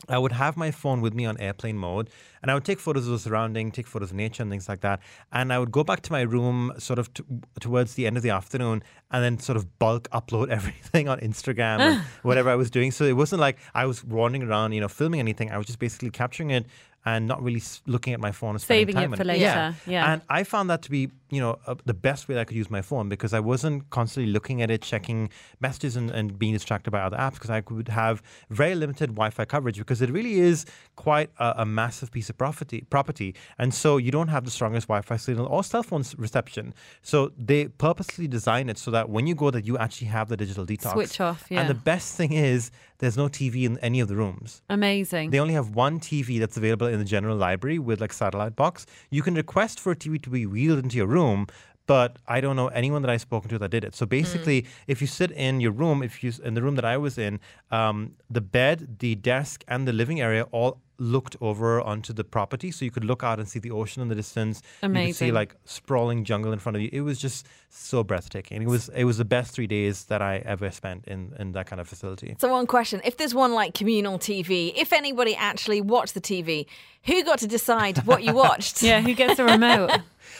I 0.09 0.17
would 0.17 0.31
have 0.31 0.57
my 0.57 0.71
phone 0.71 1.01
with 1.01 1.13
me 1.13 1.25
on 1.25 1.37
airplane 1.39 1.77
mode 1.77 2.09
and 2.41 2.49
I 2.49 2.53
would 2.53 2.65
take 2.65 2.79
photos 2.79 3.05
of 3.05 3.13
the 3.13 3.19
surrounding, 3.19 3.71
take 3.71 3.87
photos 3.87 4.11
of 4.11 4.15
nature 4.15 4.41
and 4.41 4.51
things 4.51 4.67
like 4.67 4.81
that. 4.81 4.99
And 5.31 5.53
I 5.53 5.59
would 5.59 5.71
go 5.71 5.83
back 5.83 6.01
to 6.01 6.11
my 6.11 6.21
room 6.21 6.73
sort 6.77 6.99
of 6.99 7.13
t- 7.13 7.23
towards 7.59 7.93
the 7.93 8.07
end 8.07 8.17
of 8.17 8.23
the 8.23 8.31
afternoon 8.31 8.83
and 9.11 9.23
then 9.23 9.39
sort 9.39 9.57
of 9.57 9.79
bulk 9.79 10.09
upload 10.11 10.49
everything 10.57 11.07
on 11.07 11.19
Instagram 11.19 11.79
and 11.79 12.01
ah. 12.01 12.07
whatever 12.23 12.49
I 12.49 12.55
was 12.55 12.71
doing. 12.71 12.91
So 12.91 13.05
it 13.05 13.15
wasn't 13.15 13.41
like 13.41 13.57
I 13.73 13.85
was 13.85 14.03
wandering 14.03 14.43
around, 14.43 14.73
you 14.73 14.81
know, 14.81 14.87
filming 14.87 15.19
anything. 15.19 15.51
I 15.51 15.57
was 15.57 15.67
just 15.67 15.79
basically 15.79 16.09
capturing 16.09 16.51
it 16.51 16.65
and 17.05 17.27
not 17.27 17.41
really 17.41 17.61
looking 17.87 18.13
at 18.13 18.19
my 18.19 18.31
phone 18.31 18.51
and 18.51 18.61
Saving 18.61 18.97
it 18.97 19.15
for 19.15 19.23
later, 19.23 19.41
yeah. 19.41 19.73
yeah. 19.87 20.13
And 20.13 20.21
I 20.29 20.43
found 20.43 20.69
that 20.69 20.83
to 20.83 20.91
be, 20.91 21.09
you 21.31 21.41
know, 21.41 21.57
uh, 21.65 21.75
the 21.85 21.95
best 21.95 22.27
way 22.27 22.35
that 22.35 22.41
I 22.41 22.43
could 22.43 22.57
use 22.57 22.69
my 22.69 22.81
phone 22.81 23.09
because 23.09 23.33
I 23.33 23.39
wasn't 23.39 23.89
constantly 23.89 24.31
looking 24.31 24.61
at 24.61 24.69
it, 24.69 24.83
checking 24.83 25.29
messages 25.59 25.95
and, 25.95 26.11
and 26.11 26.37
being 26.37 26.53
distracted 26.53 26.91
by 26.91 27.01
other 27.01 27.17
apps 27.17 27.33
because 27.33 27.49
I 27.49 27.61
could 27.61 27.87
have 27.87 28.21
very 28.49 28.75
limited 28.75 29.09
Wi-Fi 29.09 29.45
coverage 29.45 29.77
because 29.77 30.01
it 30.01 30.11
really 30.11 30.39
is 30.39 30.65
quite 30.95 31.31
a, 31.39 31.53
a 31.57 31.65
massive 31.65 32.11
piece 32.11 32.29
of 32.29 32.37
property, 32.37 32.85
property. 32.89 33.33
And 33.57 33.73
so 33.73 33.97
you 33.97 34.11
don't 34.11 34.27
have 34.27 34.45
the 34.45 34.51
strongest 34.51 34.87
Wi-Fi 34.87 35.17
signal 35.17 35.47
or 35.47 35.63
cell 35.63 35.83
phone 35.83 36.03
reception. 36.17 36.73
So 37.01 37.31
they 37.37 37.67
purposely 37.67 38.27
design 38.27 38.69
it 38.69 38.77
so 38.77 38.91
that 38.91 39.09
when 39.09 39.25
you 39.25 39.33
go 39.33 39.49
that 39.49 39.65
you 39.65 39.77
actually 39.77 40.07
have 40.07 40.29
the 40.29 40.37
digital 40.37 40.65
detox. 40.67 40.93
Switch 40.93 41.19
off, 41.19 41.47
yeah. 41.49 41.61
And 41.61 41.69
the 41.69 41.73
best 41.73 42.15
thing 42.15 42.33
is 42.33 42.69
there's 42.99 43.17
no 43.17 43.27
TV 43.27 43.63
in 43.63 43.79
any 43.79 43.99
of 43.99 44.07
the 44.07 44.15
rooms. 44.15 44.61
Amazing. 44.69 45.31
They 45.31 45.39
only 45.39 45.55
have 45.55 45.75
one 45.75 45.99
TV 45.99 46.39
that's 46.39 46.55
available 46.55 46.90
in 46.91 46.99
the 46.99 47.05
general 47.05 47.37
library 47.37 47.79
with 47.79 48.01
like 48.01 48.13
satellite 48.13 48.55
box. 48.55 48.85
You 49.09 49.21
can 49.21 49.35
request 49.35 49.79
for 49.79 49.91
a 49.91 49.95
TV 49.95 50.21
to 50.21 50.29
be 50.29 50.45
wheeled 50.45 50.79
into 50.79 50.97
your 50.97 51.07
room, 51.07 51.47
but 51.91 52.19
I 52.25 52.39
don't 52.39 52.55
know 52.55 52.69
anyone 52.69 53.01
that 53.01 53.11
I've 53.11 53.19
spoken 53.19 53.49
to 53.49 53.59
that 53.59 53.69
did 53.69 53.83
it. 53.83 53.95
So 53.95 54.05
basically, 54.05 54.65
if 54.87 55.01
you 55.01 55.07
sit 55.07 55.29
in 55.31 55.59
your 55.59 55.73
room, 55.73 56.01
if 56.01 56.23
you 56.23 56.31
in 56.41 56.53
the 56.53 56.61
room 56.61 56.75
that 56.75 56.85
I 56.85 56.95
was 56.95 57.17
in, 57.17 57.41
um, 57.69 58.13
the 58.29 58.39
bed, 58.39 58.99
the 58.99 59.15
desk, 59.15 59.65
and 59.67 59.85
the 59.85 59.91
living 59.91 60.21
area 60.21 60.43
all 60.53 60.79
looked 60.99 61.35
over 61.41 61.81
onto 61.81 62.13
the 62.13 62.23
property, 62.23 62.71
so 62.71 62.85
you 62.85 62.91
could 62.91 63.03
look 63.03 63.23
out 63.23 63.39
and 63.39 63.49
see 63.49 63.59
the 63.59 63.71
ocean 63.71 64.01
in 64.01 64.07
the 64.07 64.15
distance. 64.15 64.61
Amazing. 64.81 65.01
You 65.01 65.07
could 65.07 65.15
see 65.17 65.31
like 65.33 65.55
sprawling 65.65 66.23
jungle 66.23 66.53
in 66.53 66.59
front 66.59 66.77
of 66.77 66.81
you. 66.81 66.89
It 66.93 67.01
was 67.01 67.19
just 67.19 67.45
so 67.69 68.05
breathtaking. 68.05 68.61
It 68.61 68.69
was 68.69 68.87
it 68.95 69.03
was 69.03 69.17
the 69.17 69.25
best 69.25 69.51
three 69.51 69.67
days 69.67 70.05
that 70.05 70.21
I 70.21 70.37
ever 70.45 70.71
spent 70.71 71.05
in 71.07 71.33
in 71.39 71.51
that 71.51 71.65
kind 71.65 71.81
of 71.81 71.89
facility. 71.89 72.37
So 72.39 72.47
one 72.47 72.67
question: 72.67 73.01
If 73.03 73.17
there's 73.17 73.35
one 73.35 73.53
like 73.53 73.73
communal 73.73 74.17
TV, 74.17 74.71
if 74.77 74.93
anybody 74.93 75.35
actually 75.35 75.81
watched 75.81 76.13
the 76.13 76.21
TV, 76.21 76.67
who 77.03 77.21
got 77.25 77.39
to 77.39 77.47
decide 77.47 77.97
what 78.05 78.23
you 78.23 78.33
watched? 78.45 78.81
yeah, 78.81 79.01
who 79.01 79.13
gets 79.13 79.39
a 79.39 79.43
remote? 79.43 79.91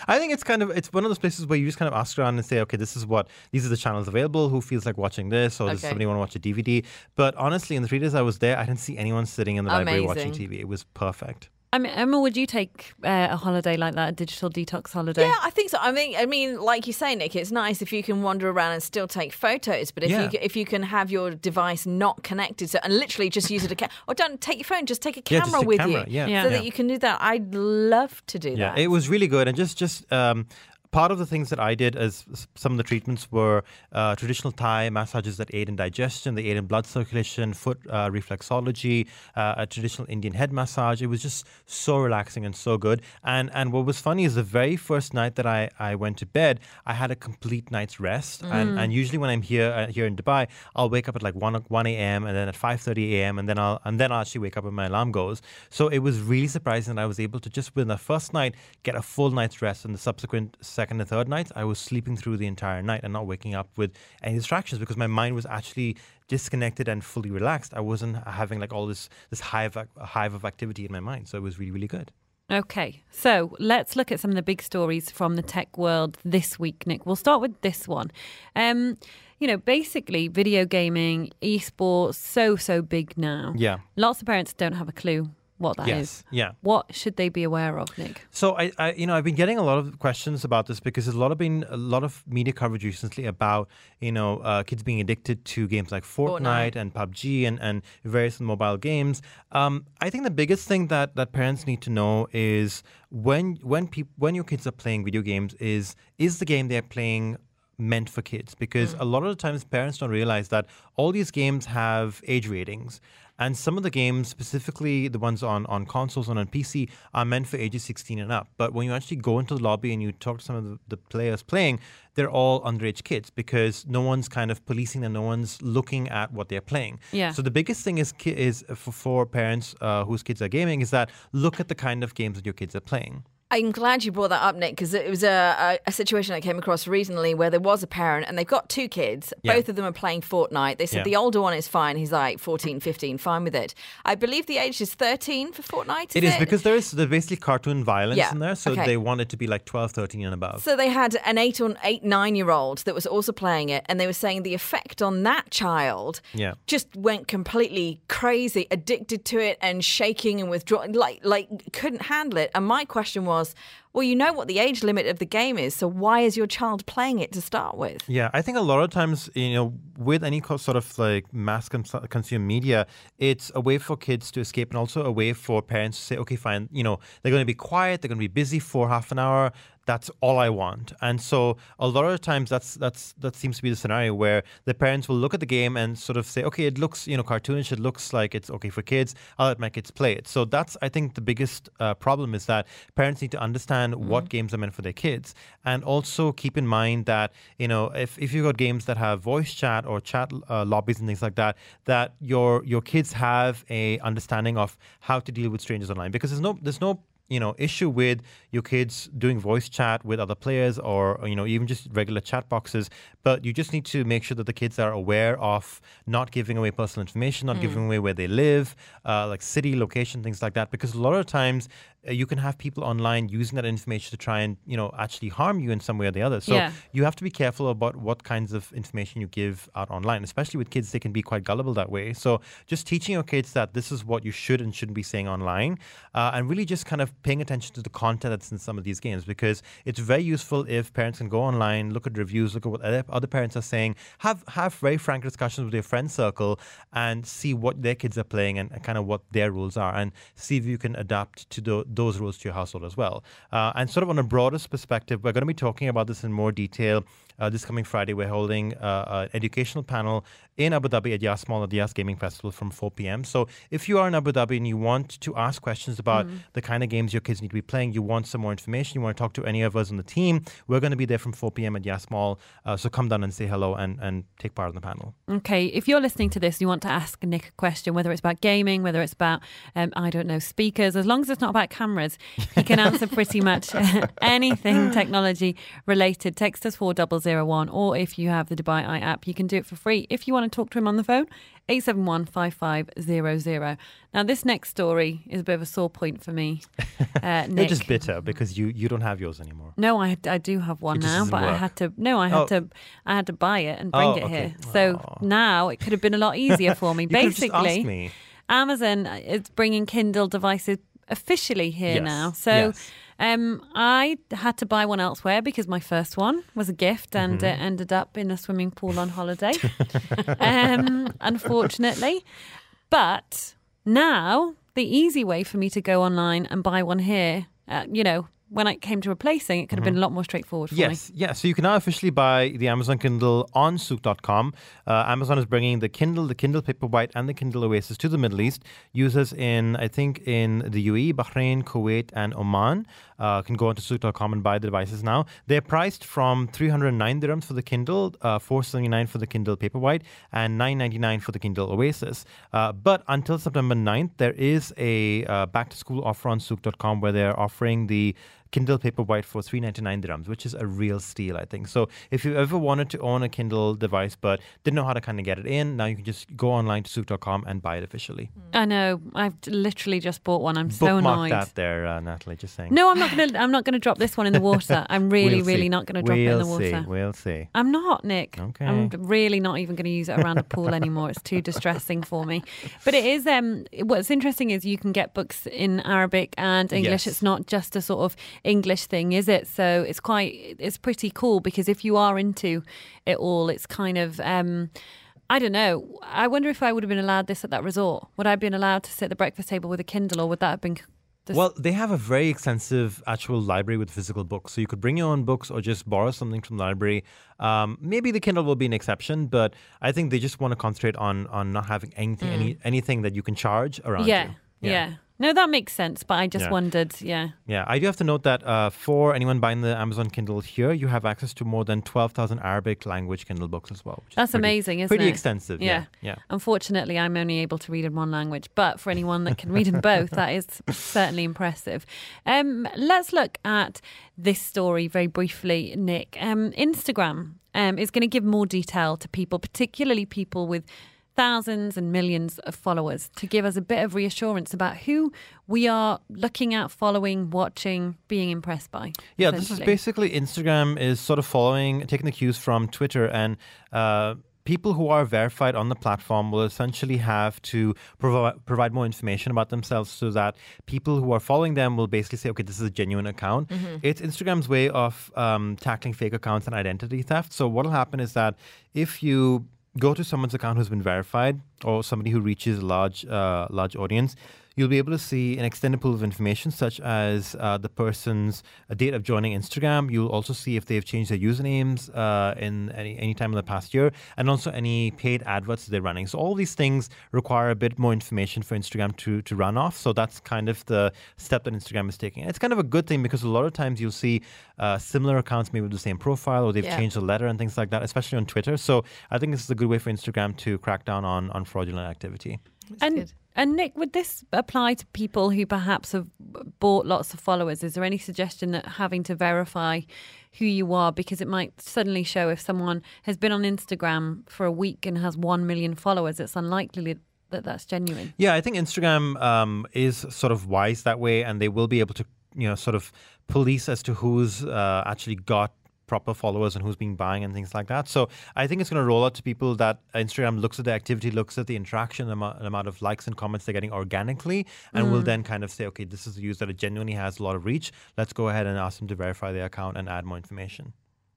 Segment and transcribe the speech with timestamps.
[0.08, 1.94] I think it's kind of it's one of those places where you just kind of
[1.94, 4.50] ask around and say, okay, this is what these are the channels available.
[4.50, 6.86] Who feels like watching this, or does somebody want to watch a DVD?
[7.16, 9.66] But honestly, in the three days I was there, I didn't see anyone sitting in
[9.66, 10.60] the library watching TV.
[10.60, 11.50] It was perfect.
[11.74, 15.22] I mean, Emma, would you take uh, a holiday like that, a digital detox holiday?
[15.22, 15.78] Yeah, I think so.
[15.80, 18.74] I mean, I mean, like you say, Nick, it's nice if you can wander around
[18.74, 19.90] and still take photos.
[19.90, 20.24] But if Yeah.
[20.30, 23.72] you if you can have your device not connected, so and literally just use it
[23.72, 25.78] a ca- or don't take your phone, just take a Yeah, camera just a with
[25.80, 26.28] camera, you, yeah.
[26.28, 26.44] Yeah.
[26.44, 26.58] so Yeah.
[26.58, 27.22] that you can do that.
[27.22, 28.78] I'd love to do Yeah, that.
[28.78, 29.48] it was really good.
[29.48, 30.48] And just just um,
[30.92, 34.52] part of the things that I did as some of the treatments were uh, traditional
[34.52, 39.56] Thai massages that aid in digestion, they aid in blood circulation, foot uh, reflexology, uh,
[39.58, 41.02] a traditional Indian head massage.
[41.02, 43.02] It was just so relaxing and so good.
[43.24, 46.26] And and what was funny is the very first night that I, I went to
[46.26, 48.44] bed, I had a complete night's rest.
[48.44, 51.36] And and usually when I'm here uh, here in Dubai, I'll wake up at like
[51.36, 52.26] one one a.m.
[52.26, 53.40] and then at five thirty a.m.
[53.40, 55.42] and then I'll and then I'll actually wake up when my alarm goes.
[55.70, 58.56] So it was really surprising that I was able to just within the first night
[58.84, 62.16] get a full night's rest, and the subsequent second and third nights I was sleeping
[62.18, 63.92] through the entire night and not waking up with
[64.24, 65.92] any distractions because my mind was actually
[66.28, 67.72] disconnected and fully relaxed.
[67.82, 69.74] I wasn't having like all this this hive
[70.16, 71.24] hive of activity in my mind.
[71.30, 72.08] So it was really really good.
[72.62, 72.92] Okay,
[73.24, 76.80] so let's look at some of the big stories from the tech world this week,
[76.86, 77.06] Nick.
[77.06, 78.10] We'll start with this one.
[78.56, 78.98] Um,
[79.40, 83.54] you know, basically, video gaming, esports, so, so big now.
[83.56, 83.78] Yeah.
[83.96, 85.30] Lots of parents don't have a clue
[85.62, 85.96] what that is.
[85.96, 86.24] Yes.
[86.32, 86.52] Yeah.
[86.62, 88.26] What should they be aware of, Nick?
[88.32, 91.06] So I, I, you know, I've been getting a lot of questions about this because
[91.06, 94.64] there's a lot of been a lot of media coverage recently about you know uh,
[94.64, 96.76] kids being addicted to games like Fortnite, Fortnite.
[96.76, 99.22] and PUBG and and various mobile games.
[99.52, 103.88] Um, I think the biggest thing that that parents need to know is when when
[103.88, 107.38] people when your kids are playing video games is is the game they're playing
[107.82, 111.32] meant for kids because a lot of the times parents don't realize that all these
[111.32, 113.02] games have age ratings
[113.40, 117.26] and some of the games specifically the ones on, on consoles and on pc are
[117.26, 118.48] meant for ages 16 and up.
[118.58, 120.80] But when you actually go into the lobby and you talk to some of the,
[120.90, 121.80] the players playing
[122.16, 125.14] they're all underage kids because no one's kind of policing them.
[125.14, 127.00] No one's looking at what they're playing.
[127.12, 127.32] Yeah.
[127.32, 130.82] so the biggest thing is ki- is for, for parents uh, whose kids are gaming
[130.82, 134.04] is that look at the kind of games that your kids are playing I'm glad
[134.06, 136.88] you brought that up, Nick, because it was a, a, a situation I came across
[136.88, 139.34] recently where there was a parent and they've got two kids.
[139.44, 139.54] Yeah.
[139.56, 140.78] Both of them are playing Fortnite.
[140.78, 141.04] They said Yeah.
[141.04, 141.98] the older one is fine.
[141.98, 143.74] He's like 14, 15, fine with it.
[144.06, 146.12] I believe the age is 13 for Fortnite.
[146.12, 148.86] Is It is because there is there's basically cartoon violence Yeah, in there, so okay.
[148.86, 150.64] they want it to be like 12, 13 and above.
[150.64, 153.86] So they had an eight or eight, nine year old that was also playing it,
[153.90, 156.54] and they were saying the effect on that child Yeah.
[156.68, 162.38] just went completely crazy, addicted to it and shaking and withdrawing, like like couldn't handle
[162.40, 162.50] it.
[162.56, 163.41] And my question was,
[163.94, 166.48] well, you know what the age limit of the game is, so why is your
[166.48, 168.02] child playing it to start with?
[168.08, 171.68] Yeah, I think a lot of times, you know, with any sort of like mass
[171.68, 175.62] cons- consume media, it's a way for kids to escape and also a way for
[175.62, 178.28] parents to say, okay, fine, you know, they're going to be quiet, they're going to
[178.28, 179.52] be busy for half an hour.
[179.86, 180.94] That's all I want.
[181.02, 184.44] And so a lot of times that's that's that seems to be the scenario where
[184.66, 187.18] the parents will look at the game and sort of say, okay, it looks, you
[187.18, 189.16] know, cartoonish, it looks like it's okay for kids.
[189.40, 190.28] I'll let my kids play it.
[190.28, 194.30] So that's I think the biggest uh, problem is that parents need to understand what
[194.30, 195.34] games are meant for their kids
[195.66, 199.22] and also keep in mind that, you know, if, if you've got games that have
[199.22, 203.66] voice chat or chat uh, lobbies and things like that, that your your kids have
[203.70, 207.40] a understanding of how to deal with strangers online because there's no there's no you
[207.40, 208.22] know issue with
[208.52, 212.50] your kids doing voice chat with other players or you know even just regular chat
[212.50, 212.90] boxes
[213.24, 216.58] but you just need to make sure that the kids are aware of not giving
[216.58, 220.54] away personal information not giving away where they live uh, like city location things like
[220.54, 221.70] that because a lot of times
[222.08, 225.30] uh, you can have people online using that information to try and you know actually
[225.30, 226.72] harm you in some way or the other so Yeah.
[226.92, 230.58] you have to be careful about what kinds of information you give out online especially
[230.58, 233.74] with kids they can be quite gullible that way so just teaching your kids that
[233.74, 235.78] this is what you should and shouldn't be saying online
[236.16, 238.84] uh, and really just kind of paying attention to the content that's in some of
[238.84, 242.66] these games because it's very useful if parents can go online look at reviews look
[242.66, 246.60] at what other, parents are saying have have very frank discussions with your friend circle
[246.94, 249.94] and see what their kids are playing and, and kind of what their rules are
[249.96, 253.24] and see if you can adapt to tho- those rules to your household as well.
[253.52, 256.24] Uh, and sort of on a broader perspective we're going to be talking about this
[256.24, 257.04] in more detail
[257.40, 260.26] uh, this coming Friday, we're holding uh, an educational panel
[260.58, 263.24] in Abu Dhabi at Yas Mall at the Yas Gaming Festival from 4 p.m.
[263.24, 266.62] So if you are in Abu Dhabi and you want to ask questions about the
[266.62, 269.02] kind of games your kids need to be playing, you want some more information, you
[269.02, 271.18] want to talk to any of us on the team, we're going to be there
[271.18, 271.76] from 4 p.m.
[271.76, 272.40] at Yas Mall.
[272.66, 275.16] Uh, so come down and say hello and, and take part in the panel.
[275.30, 278.20] Okay, if you're listening to this, you want to ask Nick a question, whether it's
[278.20, 279.42] about gaming, whether it's about,
[279.76, 282.18] um, I don't know, speakers, as long as it's not about cameras,
[282.56, 283.74] he can answer pretty much
[284.22, 286.36] anything technology related.
[286.36, 286.76] Text us
[287.36, 290.08] 4001, or if you have the Dubai Eye app, you can do it for free.
[290.10, 291.28] If you want to talk to him on the phone,
[291.70, 293.78] 871 5500.
[294.14, 296.62] Now, this next story is a bit of a sore point for me.
[297.24, 299.74] Uh, You're just bitter because you, you don't have yours anymore.
[299.78, 301.92] No, I, I do have one now, but I had to.
[301.98, 302.46] No, I had Oh.
[302.48, 302.68] to.
[303.06, 304.48] I had to buy it and bring Oh, it okay.
[304.50, 304.56] here.
[304.74, 307.04] So now it could have been a lot easier for me.
[307.10, 308.12] You could have just Basically, me.
[308.50, 310.78] Amazon is bringing Kindle devices
[311.10, 312.32] officially here Yes, now.
[312.32, 312.92] So yes.
[313.22, 317.34] Um, I had to buy one elsewhere because my first one was a gift and
[317.40, 317.46] Mm-hmm.
[317.46, 319.54] it ended up in a swimming pool on holiday.
[320.40, 322.26] um, unfortunately,
[322.90, 323.56] but
[323.86, 328.04] now the easy way for me to go online and buy one here, uh, you
[328.04, 328.28] know.
[328.54, 330.82] When I came to replacing, it could have been a lot more straightforward for me.
[330.82, 330.92] Mm-hmm.
[330.92, 331.32] Yes, yeah.
[331.32, 334.54] So you can now officially buy the Amazon Kindle on Souq.com.
[334.86, 338.18] Uh, Amazon is bringing the Kindle, the Kindle Paperwhite, and the Kindle Oasis to the
[338.18, 338.62] Middle East.
[338.92, 342.86] Users in, I think, in the UAE, Bahrain, Kuwait, and Oman
[343.22, 345.26] uh, can go onto Souq.com and buy the devices now.
[345.48, 350.02] They're priced from 309 dirhams for the Kindle, uh, 479 for the Kindle Paperwhite,
[350.34, 352.26] and 999 for the Kindle Oasis.
[352.52, 357.00] Uh, but until September 9th, there is a uh, back to school offer on Souq.com
[357.00, 358.16] where they're offering the
[358.52, 361.68] Kindle Paperwhite for 399 dirhams, which is a real steal, I think.
[361.68, 365.02] So if you ever wanted to own a Kindle device but didn't know how to
[365.02, 367.78] kind of get it in, now you can just go online to souq.com and buy
[367.78, 368.30] it officially.
[368.54, 369.02] I know.
[369.16, 370.58] I've literally just bought one.
[370.58, 371.32] I'm so Bookmark annoyed.
[371.32, 372.74] that there, uh, Natalie, just saying.
[372.74, 373.38] No, I'm not gonna.
[373.38, 374.86] I'm not gonna drop this one in the water.
[374.90, 376.82] I'm really, We'll really not gonna drop it in the We'll water.
[376.84, 376.88] See.
[376.88, 377.48] We'll see.
[377.56, 378.38] I'm not, Nick.
[378.40, 378.66] Okay.
[378.66, 381.10] I'm really not even going to use it around a pool anymore.
[381.10, 382.44] It's too distressing for me.
[382.84, 383.26] But it is.
[383.28, 387.06] Um, what's interesting is you can get books in Arabic and English.
[387.06, 387.08] Yes.
[387.08, 389.48] It's not just a sort of English thing, is it?
[389.48, 390.56] So it's quite.
[390.60, 392.64] It's pretty cool because if you are into
[393.06, 394.20] it all, it's kind of.
[394.20, 394.70] Um,
[395.30, 396.00] I don't know.
[396.04, 398.08] I wonder if I would have been allowed this at that resort.
[398.18, 400.28] Would I have been allowed to sit at the breakfast table with a Kindle, or
[400.28, 400.78] would that have been?
[401.26, 404.54] This- Well, they have a very extensive actual library with physical books.
[404.54, 407.04] So you could bring your own books or just borrow something from the library.
[407.40, 410.56] Um, maybe the Kindle will be an exception, but I think they just want to
[410.56, 414.72] concentrate on on not having anything any, anything that you can charge around yeah, you.
[414.72, 414.94] yeah.
[415.22, 416.04] No, that makes sense.
[416.04, 416.52] But I just Yeah.
[416.52, 417.30] wondered, yeah.
[417.48, 420.72] Yeah, I do have to note that uh, for anyone buying the Amazon Kindle here,
[420.74, 424.02] you have access to more than 12,000 Arabic language Kindle books as well.
[424.06, 425.10] which is That's pretty- amazing, isn't Pretty it?
[425.10, 425.62] extensive.
[425.62, 425.86] Yeah.
[426.02, 426.16] Yeah.
[426.30, 429.68] Unfortunately, I'm only able to read in one language, but for anyone that can read
[429.68, 431.86] in both, that is certainly impressive.
[432.26, 433.80] Um, let's look at
[434.18, 436.18] this story very briefly, Nick.
[436.20, 440.64] Um, Instagram um, is going to give more detail to people, particularly people with
[441.22, 444.98] thousands and millions of followers, to give us a bit of reassurance about who
[445.48, 448.92] we are looking at, following, watching, being impressed by.
[449.18, 453.38] Yeah, this is basically Instagram is sort of following, taking the cues from Twitter, and
[453.72, 458.88] uh, people who are verified on the platform will essentially have to provide provide more
[458.88, 462.58] information about themselves, so that people who are following them will basically say, okay, this
[462.60, 463.44] is a genuine account.
[463.84, 467.32] It's Instagram's way of um, tackling fake accounts and identity theft.
[467.32, 468.34] So what will happen is that
[468.74, 469.46] if you
[469.80, 473.76] go to someone's account who's been verified or somebody who reaches a large uh, large
[473.76, 474.16] audience
[474.56, 478.44] you'll be able to see an extended pool of information such as uh, the person's
[478.70, 479.90] uh, date of joining instagram.
[479.92, 483.44] You'll also see if they've changed their usernames uh, in any, any time in the
[483.44, 486.06] past year and also any paid adverts they're running.
[486.08, 489.78] So all these things require a bit more information for instagram to, to run off.
[489.78, 492.24] So that's kind of the step that instagram is taking.
[492.26, 494.22] It's kind of a good thing because a lot of times you'll see
[494.60, 496.78] uh, similar accounts maybe with the same profile or they've Yeah.
[496.78, 498.58] changed the letter and things like that especially on twitter.
[498.58, 501.46] So i think this is a good way for instagram to crack down on, on
[501.46, 502.40] fraudulent activity.
[502.82, 503.14] And good.
[503.36, 506.08] And Nick, would this apply to people who perhaps have
[506.60, 507.64] bought lots of followers?
[507.64, 509.82] Is there any suggestion that having to verify
[510.38, 514.46] who you are because it might suddenly show if someone has been on Instagram for
[514.46, 516.98] a week and has one million followers, it's unlikely
[517.30, 518.14] that that's genuine.
[518.18, 521.80] Yeah, I think Instagram um, is sort of wise that way, and they will be
[521.80, 522.92] able to, you know, sort of
[523.28, 525.54] police as to who's uh, actually got
[525.92, 527.86] proper followers and who's been buying and things like that.
[527.90, 530.72] So I think it's going to roll out to people that Instagram looks at the
[530.72, 533.74] activity, looks at the interaction, the amount, the amount of likes and comments they're getting
[533.74, 535.10] organically, and will mm.
[535.12, 537.44] then kind of say, okay, this is a user that genuinely has a lot of
[537.44, 537.74] reach.
[537.98, 540.72] Let's go ahead and ask them to verify their account and add more information.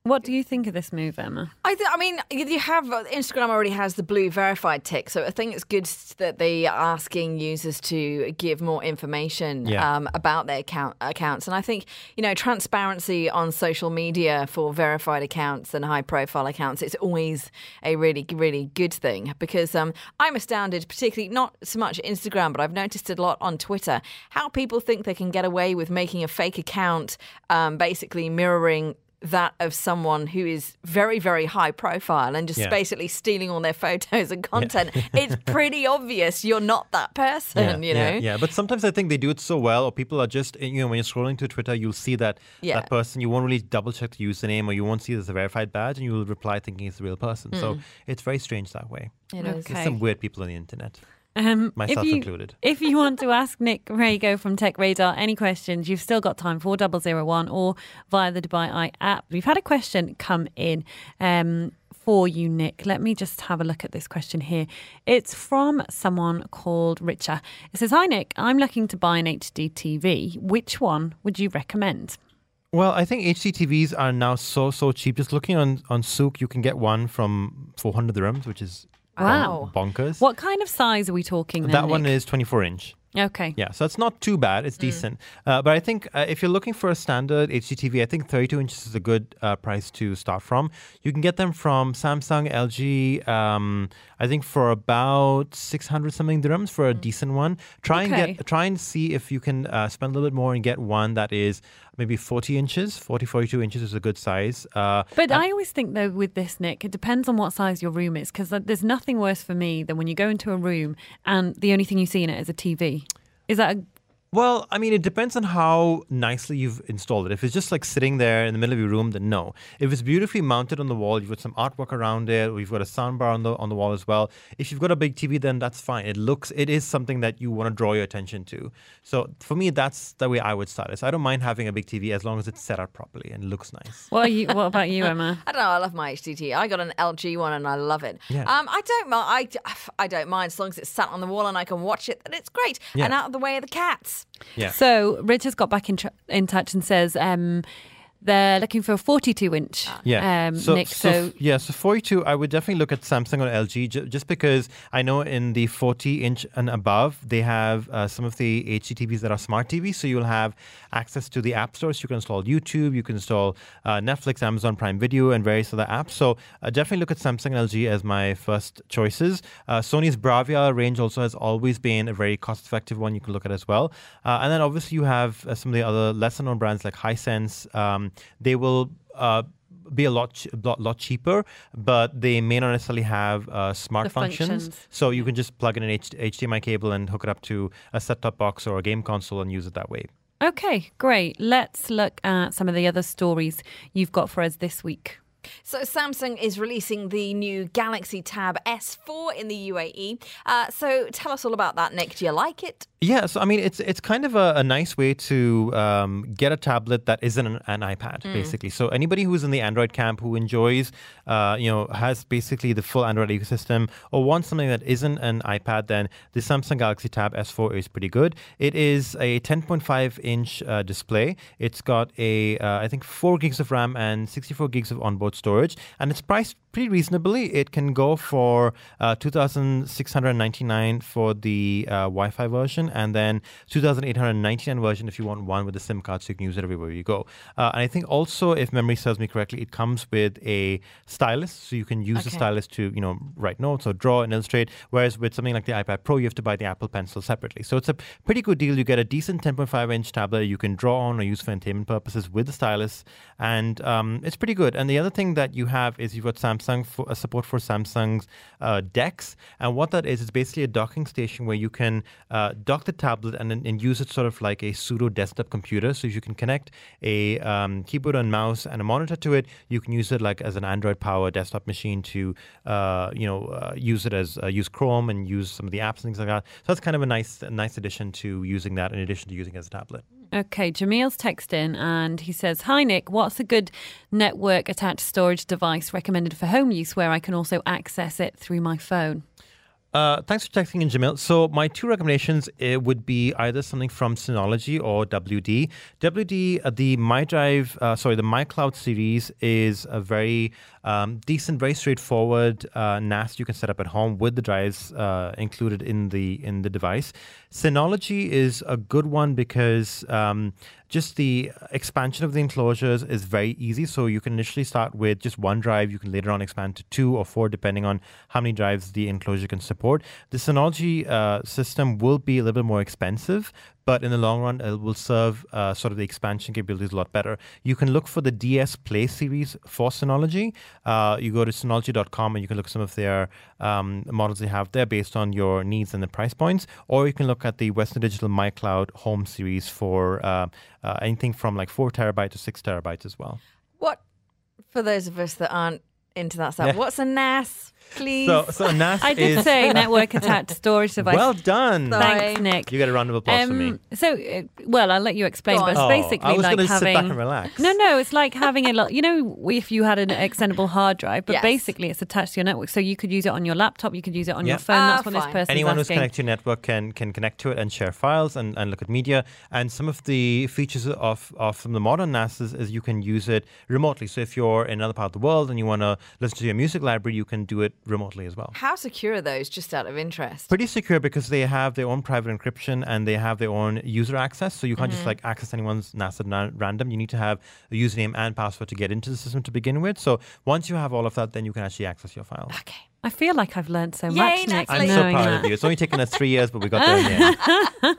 [0.07, 1.51] What do you think of this move, Emma?
[1.65, 5.25] I, th- I mean, you you have Instagram already has the blue verified tick, so
[5.25, 5.87] I think it's good
[6.19, 9.97] that they are asking users to give more information Yeah.
[9.97, 11.49] um, about their account accounts.
[11.49, 11.87] And I think
[12.19, 17.51] you know transparency on social media for verified accounts and high profile accounts it's always
[17.83, 22.61] a really really good thing because um, I'm astounded, particularly not so much Instagram, but
[22.61, 26.23] I've noticed a lot on Twitter how people think they can get away with making
[26.23, 27.17] a fake account,
[27.49, 32.69] um, basically mirroring that of someone who is very, very high profile and just Yeah.
[32.69, 34.91] basically stealing all their photos and content.
[35.15, 38.11] it's pretty obvious you're not that person, you know?
[38.11, 38.37] yeah, yeah.
[38.37, 40.89] But sometimes I think they do it so well, or people are just, you know,
[40.89, 42.75] when you're scrolling through Twitter, you'll see that Yeah.
[42.81, 43.21] that person.
[43.21, 45.97] You won't really double check the username, or you won't see there's a verified badge,
[45.99, 47.51] and you will reply thinking it's the real person.
[47.53, 47.61] Hmm.
[47.61, 49.11] So it's very strange that way.
[49.33, 49.55] It is.
[49.65, 49.73] Okay.
[49.75, 51.01] There's some weird people on the internet.
[51.37, 52.55] Um, Myself if you, included.
[52.63, 56.39] If you want to ask Nick Rego from Tech Radar any questions, you've still got
[56.39, 57.75] time for 0001 or
[58.11, 59.25] via the Dubai Eye app.
[59.31, 60.85] We've had a question come in
[61.19, 62.87] um, for you, Nick.
[62.87, 64.67] Let me just have a look at this question here.
[65.07, 67.41] It's from someone called Richa.
[67.73, 68.33] It says, Hi, Nick.
[68.37, 70.41] I'm looking to buy an HD TV.
[70.41, 72.17] Which one would you recommend?
[72.73, 75.17] Well, I think HDTVs are now so so cheap.
[75.17, 79.71] Just looking on on Souq, you can get one from 400 dirhams, which is Wow.
[79.75, 80.21] bonkers.
[80.21, 82.13] What kind of size are we talking then, that one Nick?
[82.13, 82.95] is 24 inch.
[83.17, 83.55] Okay.
[83.57, 84.65] Yeah, so it's not too bad.
[84.65, 84.67] Mm.
[84.67, 85.21] It's decent.
[85.47, 88.59] Uh, but I think uh, if you're looking for a standard HDTV, I think 32
[88.59, 90.69] inches is a good uh, price to start from.
[91.03, 96.71] You can get them from Samsung, LG, um, I think for about 600 something dirhams
[96.71, 97.57] for a decent one.
[97.83, 98.37] Try and Mm.
[98.39, 100.81] Get try and see if you can uh, spend a little bit more and get
[100.81, 101.63] one that is
[101.97, 102.99] maybe 40 inches.
[102.99, 104.67] 40, 42 inches is a good size.
[104.75, 107.91] Uh, But I always think though with this, Nick, it depends on what size your
[107.91, 110.97] room is because there's nothing worse for me than when you go into a room
[111.25, 113.05] and the only thing you see in it is a TV.
[113.49, 113.85] Is that a
[114.35, 117.33] Well, I mean, it depends on how nicely you've installed it.
[117.33, 119.55] If it's just like sitting there in the middle of your room, then no.
[119.79, 122.73] If it's beautifully mounted on the wall, you've got some artwork around it, or you've
[122.73, 124.33] got a soundbar on the on the wall as well.
[124.59, 126.07] If you've got a big TV, then that's fine.
[126.07, 128.73] It looks, it is something that you want to draw your attention to.
[129.05, 130.99] So for me, that's the way I would start it.
[130.99, 133.31] So I don't mind having a big TV as long as it's set up properly
[133.31, 134.07] and looks nice.
[134.11, 134.25] what?
[134.25, 135.39] Are you, what about you, Emma?
[135.47, 135.69] I don't know.
[135.69, 136.57] I love my HDT.
[136.57, 138.19] I got an LG one and I love it.
[138.29, 138.43] Yeah.
[138.43, 139.57] Um, I don't mind.
[139.65, 141.83] I, I don't mind as long as it's sat on the wall and I can
[141.83, 142.21] watch it.
[142.25, 143.05] Then it's great Yeah.
[143.05, 144.24] and out of the way of the cats.
[144.57, 144.71] Yeah.
[144.71, 147.63] So Rich has got back in, tr- in touch and says um,
[148.25, 149.87] They're looking for a 42 inch.
[150.03, 150.49] Yeah.
[150.49, 150.89] um, so, Nick.
[150.89, 154.27] so, So, yeah, so 42, I would definitely look at Samsung or LG ju- just
[154.27, 158.65] because I know in the 40 inch and above, they have uh, some of the
[158.81, 159.97] HD TVs that are smart TVs.
[159.97, 160.57] So you'll have
[160.93, 162.03] access to the app stores.
[162.03, 165.87] You can install YouTube, you can install uh, Netflix, Amazon Prime Video, and various other
[165.91, 166.13] apps.
[166.13, 169.43] So uh, definitely look at Samsung and LG as my first choices.
[169.69, 173.35] Uh, Sony's Bravia range also has always been a very cost effective one you can
[173.35, 173.93] look at as well.
[174.25, 176.95] Uh, and then obviously you have uh, some of the other lesser known brands like
[176.95, 177.73] Hisense.
[177.75, 179.43] Um, they will uh,
[179.95, 181.45] be a lot, ch- lot lot cheaper,
[181.77, 184.49] but they may not necessarily have uh, smart functions.
[184.69, 184.89] functions.
[184.91, 187.71] So you can just plug in an H- HDMI cable and hook it up to
[187.93, 190.07] a set-top box or a game console and use it that way.
[190.43, 191.39] okay, great.
[191.39, 195.19] Let's look at some of the other stories you've got for us this week.
[195.63, 200.23] So Samsung is releasing the new Galaxy Tab S4 in the UAE.
[200.47, 202.15] Uh, so tell us all about that, Nick.
[202.17, 202.87] Do you like it?
[203.05, 206.53] Yeah, so I mean, it's it's kind of a, a nice way to um, get
[206.53, 208.71] a tablet that isn't an, an iPad, basically.
[208.71, 210.91] So anybody who's in the Android camp who enjoys,
[211.27, 215.43] uh, you know, has basically the full Android ecosystem, or wants something that isn't an
[215.45, 218.37] iPad, then the Samsung Galaxy Tab S4 is pretty good.
[218.59, 221.37] It is a 10.5 inch uh, display.
[221.59, 225.35] It's got a uh, I think four gigs of RAM and 64 gigs of onboard
[225.35, 227.55] storage, and it's priced pretty reasonably.
[227.55, 235.07] It can go for uh, 2,699 for the uh, Wi-Fi version, and then 2,899 version
[235.07, 237.05] if you want one with a SIM card, so you can use it everywhere you
[237.05, 237.27] go.
[237.57, 241.53] Uh, and I think also, if memory serves me correctly, it comes with a stylus,
[241.53, 244.69] so you can use the stylus to you know write notes or draw and illustrate.
[244.91, 247.63] Whereas with something like the iPad Pro, you have to buy the Apple Pencil separately.
[247.63, 248.77] So it's a pretty good deal.
[248.77, 251.87] You get a decent 10.5 inch tablet you can draw on or use for entertainment
[251.87, 253.05] purposes with the stylus,
[253.39, 254.75] and um, it's pretty good.
[254.75, 257.59] And the other thing that you have is you've got Samsung for, uh, support for
[257.59, 258.27] Samsung's
[258.61, 262.55] uh, DeX, and what that is is basically a docking station where you can uh,
[262.65, 265.95] dock the tablet and, and use it sort of like a pseudo desktop computer.
[265.95, 266.71] So you can connect
[267.03, 269.47] a um, keyboard and mouse and a monitor to it.
[269.69, 272.35] You can use it like as an Android power desktop machine to
[272.67, 275.97] uh, you know uh, use it as use Chrome and use some of the apps
[275.97, 276.45] and things like that.
[276.47, 279.35] So that's kind of a nice a nice addition to using that in addition to
[279.35, 280.05] using it as a tablet.
[280.33, 283.71] Okay, Jamil's texting and he says, Hi Nick, what's a good
[284.11, 288.61] network attached storage device recommended for home use where I can also access it through
[288.61, 289.23] my phone?
[289.95, 291.17] Uh, thanks for texting in, Jamil.
[291.17, 295.71] So my two recommendations uh, would be either something from Synology or WD.
[296.01, 300.51] WD, uh, the MyDrive, uh, sorry, the MyCloud series is a very
[300.83, 304.93] um, decent, very straightforward uh, NAS you can set up at home with the drives
[304.95, 307.13] uh, included in the in the device.
[307.55, 310.55] Synology is a good one because um,
[310.89, 313.87] just the expansion of the enclosures is very easy.
[313.87, 315.93] So you can initially start with just one drive.
[315.93, 319.09] You can later on expand to two or four, depending on how many drives the
[319.09, 320.03] enclosure can support.
[320.31, 323.53] The Synology uh, system will be a little bit more expensive,
[323.87, 326.97] but in the long run, it will serve uh, sort of the expansion capabilities a
[326.97, 327.37] lot better.
[327.63, 330.55] You can look for the DS Play series for Synology.
[330.87, 333.29] Uh, you go to Synology.com and you can look at some of their
[333.61, 337.13] um, models they have there based on your needs and the price points, or you
[337.13, 340.47] can look at the Western Digital MyCloud Home series for uh,
[340.83, 343.39] uh, anything from like four terabytes to six terabytes as well.
[343.79, 344.01] What,
[344.71, 345.83] for those of us that aren't
[346.17, 346.77] into that stuff, Yeah.
[346.77, 347.64] what's a NAS,
[347.95, 348.27] please?
[348.27, 351.17] So, so NAS I did is say network attached storage device.
[351.17, 351.91] well done.
[351.91, 352.19] Sorry.
[352.19, 352.73] Thanks, Nick.
[352.73, 353.69] You get a round of applause for me.
[353.71, 355.79] Um, so, uh, well, I'll let you explain, but it's.
[355.81, 356.67] Oh, basically I was like having.
[356.69, 357.59] sit back and relax.
[357.59, 358.93] No, no, it's like having a lot.
[358.93, 361.43] You know, if you had an extendable hard drive, but Yes.
[361.43, 364.03] basically it's attached to your network, so you could use it on your laptop, you
[364.03, 364.53] could use it on Yeah.
[364.55, 364.77] your phone.
[364.77, 365.47] Ah, That's what this fine.
[365.49, 368.57] Anyone who's connected to your network can can connect to it and share files and,
[368.59, 369.25] and look at media.
[369.51, 372.81] And some of the features of, of some of the modern NAS is, is you
[372.81, 374.07] can use it remotely.
[374.07, 376.45] So if you're in another part of the world and you want to listen to
[376.45, 378.51] your music library, you can do it remotely as well.
[378.55, 380.49] How secure are those, just out of interest?
[380.49, 384.17] Pretty secure because they have their own private encryption and they have their own user
[384.17, 384.55] access.
[384.55, 384.97] So you can't Mm-hmm.
[384.97, 386.91] just like access anyone's NASA na- random.
[386.91, 389.81] You need to have a username and password to get into the system to begin
[389.81, 389.99] with.
[389.99, 392.53] So once you have all of that, then you can actually access your files.
[392.61, 392.75] Okay.
[393.05, 394.71] I feel like I've learned so Yay, much, Nick.
[394.71, 395.41] I'm so proud that.
[395.41, 395.53] of you.
[395.53, 397.37] It's only taken us three years, but we got there
[397.83, 397.97] in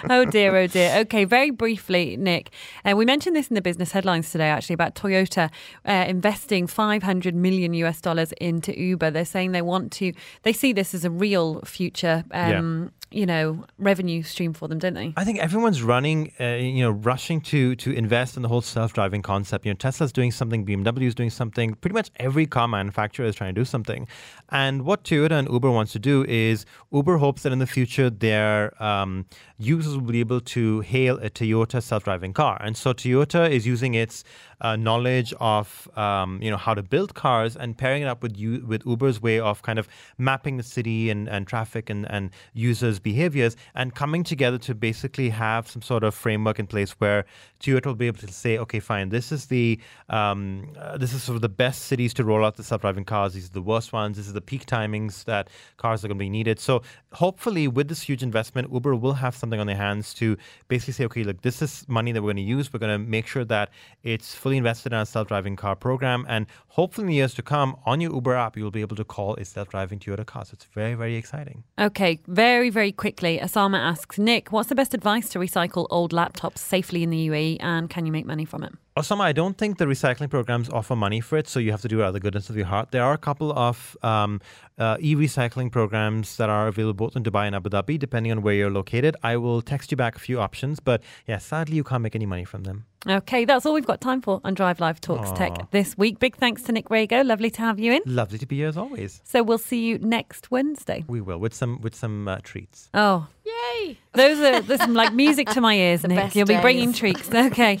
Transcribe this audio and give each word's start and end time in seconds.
oh 0.10 0.24
dear, 0.24 0.56
oh 0.56 0.66
dear. 0.66 0.98
Okay, 1.02 1.24
very 1.24 1.50
briefly, 1.50 2.16
Nick. 2.16 2.50
Uh, 2.84 2.96
we 2.96 3.04
mentioned 3.04 3.36
this 3.36 3.46
in 3.46 3.54
the 3.54 3.62
business 3.62 3.92
headlines 3.92 4.32
today, 4.32 4.48
actually, 4.48 4.74
about 4.74 4.96
Toyota 4.96 5.48
uh, 5.86 6.06
investing 6.08 6.66
500 6.66 7.36
million 7.36 7.72
US 7.74 8.00
dollars 8.00 8.32
into 8.40 8.76
Uber. 8.76 9.12
They're 9.12 9.24
saying 9.24 9.52
they 9.52 9.62
want 9.62 9.92
to, 9.92 10.12
they 10.42 10.52
see 10.52 10.72
this 10.72 10.92
as 10.92 11.04
a 11.04 11.10
real 11.10 11.60
future, 11.60 12.24
um, 12.32 12.90
you 13.12 13.26
know, 13.26 13.64
revenue 13.78 14.22
stream 14.22 14.52
for 14.52 14.68
them, 14.68 14.78
don't 14.78 14.94
they? 14.94 15.12
I 15.16 15.24
think 15.24 15.38
everyone's 15.38 15.82
running, 15.82 16.32
uh, 16.40 16.54
you 16.54 16.82
know, 16.82 16.90
rushing 16.90 17.40
to 17.42 17.76
to 17.76 17.92
invest 17.92 18.36
in 18.36 18.42
the 18.42 18.48
whole 18.48 18.60
self-driving 18.60 19.22
concept. 19.22 19.66
You 19.66 19.72
know, 19.72 19.76
Tesla's 19.76 20.12
doing 20.12 20.30
something, 20.30 20.64
BMW 20.64 21.02
is 21.02 21.14
doing 21.14 21.30
something. 21.30 21.74
Pretty 21.74 21.94
much 21.94 22.10
every 22.16 22.46
car 22.46 22.68
manufacturer 22.68 23.26
is 23.26 23.34
trying 23.34 23.54
to 23.54 23.60
do 23.60 23.64
something. 23.64 24.06
And 24.50 24.84
what 24.84 25.04
Toyota 25.04 25.32
and 25.32 25.48
Uber 25.48 25.70
wants 25.70 25.92
to 25.92 25.98
do 25.98 26.24
is 26.24 26.66
Uber 26.92 27.18
hopes 27.18 27.42
that 27.42 27.52
in 27.52 27.58
the 27.58 27.66
future 27.66 28.10
their 28.10 28.82
um, 28.82 29.26
users 29.58 29.94
will 29.94 30.12
be 30.12 30.20
able 30.20 30.40
to 30.40 30.80
hail 30.80 31.18
a 31.18 31.30
Toyota 31.30 31.82
self-driving 31.82 32.32
car. 32.32 32.60
And 32.60 32.76
so 32.76 32.92
Toyota 32.92 33.50
is 33.50 33.66
using 33.66 33.94
its 33.94 34.24
uh, 34.62 34.76
knowledge 34.76 35.34
of 35.40 35.88
um, 35.96 36.40
you 36.40 36.50
know 36.50 36.56
how 36.56 36.72
to 36.72 36.82
build 36.82 37.14
cars 37.14 37.56
and 37.56 37.76
pairing 37.76 38.02
it 38.02 38.06
up 38.06 38.22
with 38.22 38.36
you 38.36 38.64
with 38.66 38.86
Uber's 38.86 39.20
way 39.20 39.38
of 39.40 39.62
kind 39.62 39.78
of 39.78 39.88
mapping 40.18 40.56
the 40.56 40.62
city 40.62 41.10
and, 41.10 41.28
and 41.28 41.46
traffic 41.46 41.90
and, 41.90 42.10
and 42.10 42.30
users' 42.54 42.98
behaviors 42.98 43.56
and 43.74 43.94
coming 43.94 44.22
together 44.22 44.58
to 44.58 44.74
basically 44.74 45.28
have 45.28 45.68
some 45.68 45.82
sort 45.82 46.04
of 46.04 46.14
framework 46.14 46.58
in 46.58 46.66
place 46.66 46.92
where 46.92 47.24
Toyota 47.60 47.86
will 47.86 47.94
be 47.94 48.06
able 48.06 48.18
to 48.18 48.32
say, 48.32 48.58
okay, 48.58 48.80
fine, 48.80 49.08
this 49.10 49.32
is 49.32 49.46
the 49.46 49.78
um, 50.08 50.72
uh, 50.78 50.96
this 50.96 51.12
is 51.12 51.22
sort 51.22 51.36
of 51.36 51.42
the 51.42 51.48
best 51.48 51.82
cities 51.82 52.14
to 52.14 52.24
roll 52.24 52.44
out 52.44 52.56
the 52.56 52.64
self-driving 52.64 53.04
cars. 53.04 53.34
These 53.34 53.46
are 53.46 53.52
the 53.52 53.62
worst 53.62 53.92
ones. 53.92 54.16
This 54.16 54.26
is 54.26 54.32
the 54.32 54.40
peak 54.40 54.66
timings 54.66 55.24
that 55.24 55.48
cars 55.76 56.04
are 56.04 56.08
going 56.08 56.18
to 56.18 56.24
be 56.24 56.30
needed. 56.30 56.60
So 56.60 56.82
hopefully, 57.12 57.66
with 57.66 57.88
this 57.88 58.02
huge 58.02 58.22
investment, 58.22 58.72
Uber 58.72 58.94
will 58.94 59.14
have 59.14 59.34
something 59.34 59.58
on 59.58 59.66
their 59.66 59.76
hands 59.76 60.14
to 60.14 60.36
basically 60.68 60.94
say, 60.94 61.04
okay, 61.06 61.24
look, 61.24 61.42
this 61.42 61.62
is 61.62 61.84
money 61.88 62.12
that 62.12 62.22
we're 62.22 62.32
going 62.32 62.36
to 62.36 62.42
use. 62.42 62.72
We're 62.72 62.78
going 62.78 63.00
to 63.00 63.10
make 63.10 63.26
sure 63.26 63.44
that 63.44 63.70
it's 64.02 64.34
fully 64.34 64.51
invested 64.56 64.92
in 64.92 64.98
our 64.98 65.06
self-driving 65.06 65.56
car 65.56 65.76
program, 65.76 66.24
and 66.28 66.46
hopefully, 66.68 67.04
in 67.04 67.08
the 67.08 67.14
years 67.14 67.34
to 67.34 67.42
come, 67.42 67.76
on 67.84 68.00
your 68.00 68.12
Uber 68.12 68.34
app, 68.34 68.56
you'll 68.56 68.70
be 68.70 68.80
able 68.80 68.96
to 68.96 69.04
call 69.04 69.34
a 69.36 69.44
self-driving 69.44 69.98
Toyota 69.98 70.26
car. 70.26 70.44
So 70.44 70.52
it's 70.54 70.64
very, 70.66 70.94
very 70.94 71.16
exciting. 71.16 71.64
Okay, 71.78 72.20
very, 72.26 72.70
very 72.70 72.92
quickly, 72.92 73.38
Asama 73.38 73.78
asks 73.78 74.18
Nick, 74.18 74.52
what's 74.52 74.68
the 74.68 74.74
best 74.74 74.94
advice 74.94 75.28
to 75.30 75.38
recycle 75.38 75.86
old 75.90 76.12
laptops 76.12 76.58
safely 76.58 77.02
in 77.02 77.10
the 77.10 77.28
UAE, 77.28 77.56
and 77.60 77.88
can 77.90 78.06
you 78.06 78.12
make 78.12 78.26
money 78.26 78.44
from 78.44 78.62
it? 78.62 78.72
Osama, 78.94 79.22
I 79.22 79.32
don't 79.32 79.56
think 79.56 79.78
the 79.78 79.86
recycling 79.86 80.28
programs 80.28 80.68
offer 80.68 80.94
money 80.94 81.22
for 81.22 81.38
it, 81.38 81.48
so 81.48 81.58
you 81.58 81.70
have 81.70 81.80
to 81.80 81.88
do 81.88 82.00
it 82.00 82.02
out 82.02 82.08
of 82.08 82.12
the 82.12 82.20
goodness 82.20 82.50
of 82.50 82.56
your 82.56 82.66
heart. 82.66 82.90
There 82.90 83.02
are 83.02 83.14
a 83.14 83.18
couple 83.18 83.50
of 83.58 83.96
um, 84.02 84.38
uh, 84.78 84.98
e-recycling 85.00 85.72
programs 85.72 86.36
that 86.36 86.50
are 86.50 86.68
available 86.68 87.06
both 87.06 87.16
in 87.16 87.22
Dubai 87.22 87.46
and 87.46 87.56
Abu 87.56 87.70
Dhabi, 87.70 87.98
depending 87.98 88.32
on 88.32 88.42
where 88.42 88.52
you're 88.52 88.70
located. 88.70 89.16
I 89.22 89.38
will 89.38 89.62
text 89.62 89.90
you 89.92 89.96
back 89.96 90.16
a 90.16 90.18
few 90.18 90.38
options, 90.38 90.78
but 90.78 91.02
yeah, 91.26 91.38
sadly 91.38 91.76
you 91.76 91.84
can't 91.84 92.02
make 92.02 92.14
any 92.14 92.26
money 92.26 92.44
from 92.44 92.64
them. 92.64 92.84
Okay, 93.08 93.46
that's 93.46 93.64
all 93.64 93.72
we've 93.72 93.86
got 93.86 94.02
time 94.02 94.20
for 94.20 94.42
on 94.44 94.52
Drive 94.52 94.78
Live 94.78 95.00
Talks 95.00 95.30
Aw. 95.30 95.34
Tech 95.36 95.70
this 95.70 95.96
week. 95.96 96.18
Big 96.18 96.36
thanks 96.36 96.62
to 96.64 96.72
Nick 96.72 96.90
Rego. 96.90 97.24
Lovely 97.24 97.50
to 97.50 97.60
have 97.62 97.80
you 97.80 97.94
in. 97.94 98.02
Lovely 98.04 98.36
to 98.36 98.46
be 98.46 98.56
here 98.56 98.68
as 98.68 98.76
always. 98.76 99.22
So 99.24 99.42
we'll 99.42 99.56
see 99.56 99.86
you 99.86 99.98
next 100.00 100.50
Wednesday. 100.50 101.02
We 101.08 101.22
will 101.22 101.38
with 101.38 101.54
some 101.54 101.80
with 101.80 101.94
some 101.94 102.28
uh, 102.28 102.38
treats. 102.42 102.90
Oh, 102.92 103.26
Yay! 103.44 103.98
those 104.12 104.38
are 104.38 104.60
there's 104.60 104.80
some 104.82 104.94
like 104.94 105.14
music 105.14 105.48
to 105.48 105.62
my 105.62 105.74
ears, 105.76 106.04
Nick. 106.06 106.34
You'll 106.34 106.46
be 106.46 106.60
bringing 106.60 106.92
treats. 106.92 107.30
Okay. 107.52 107.80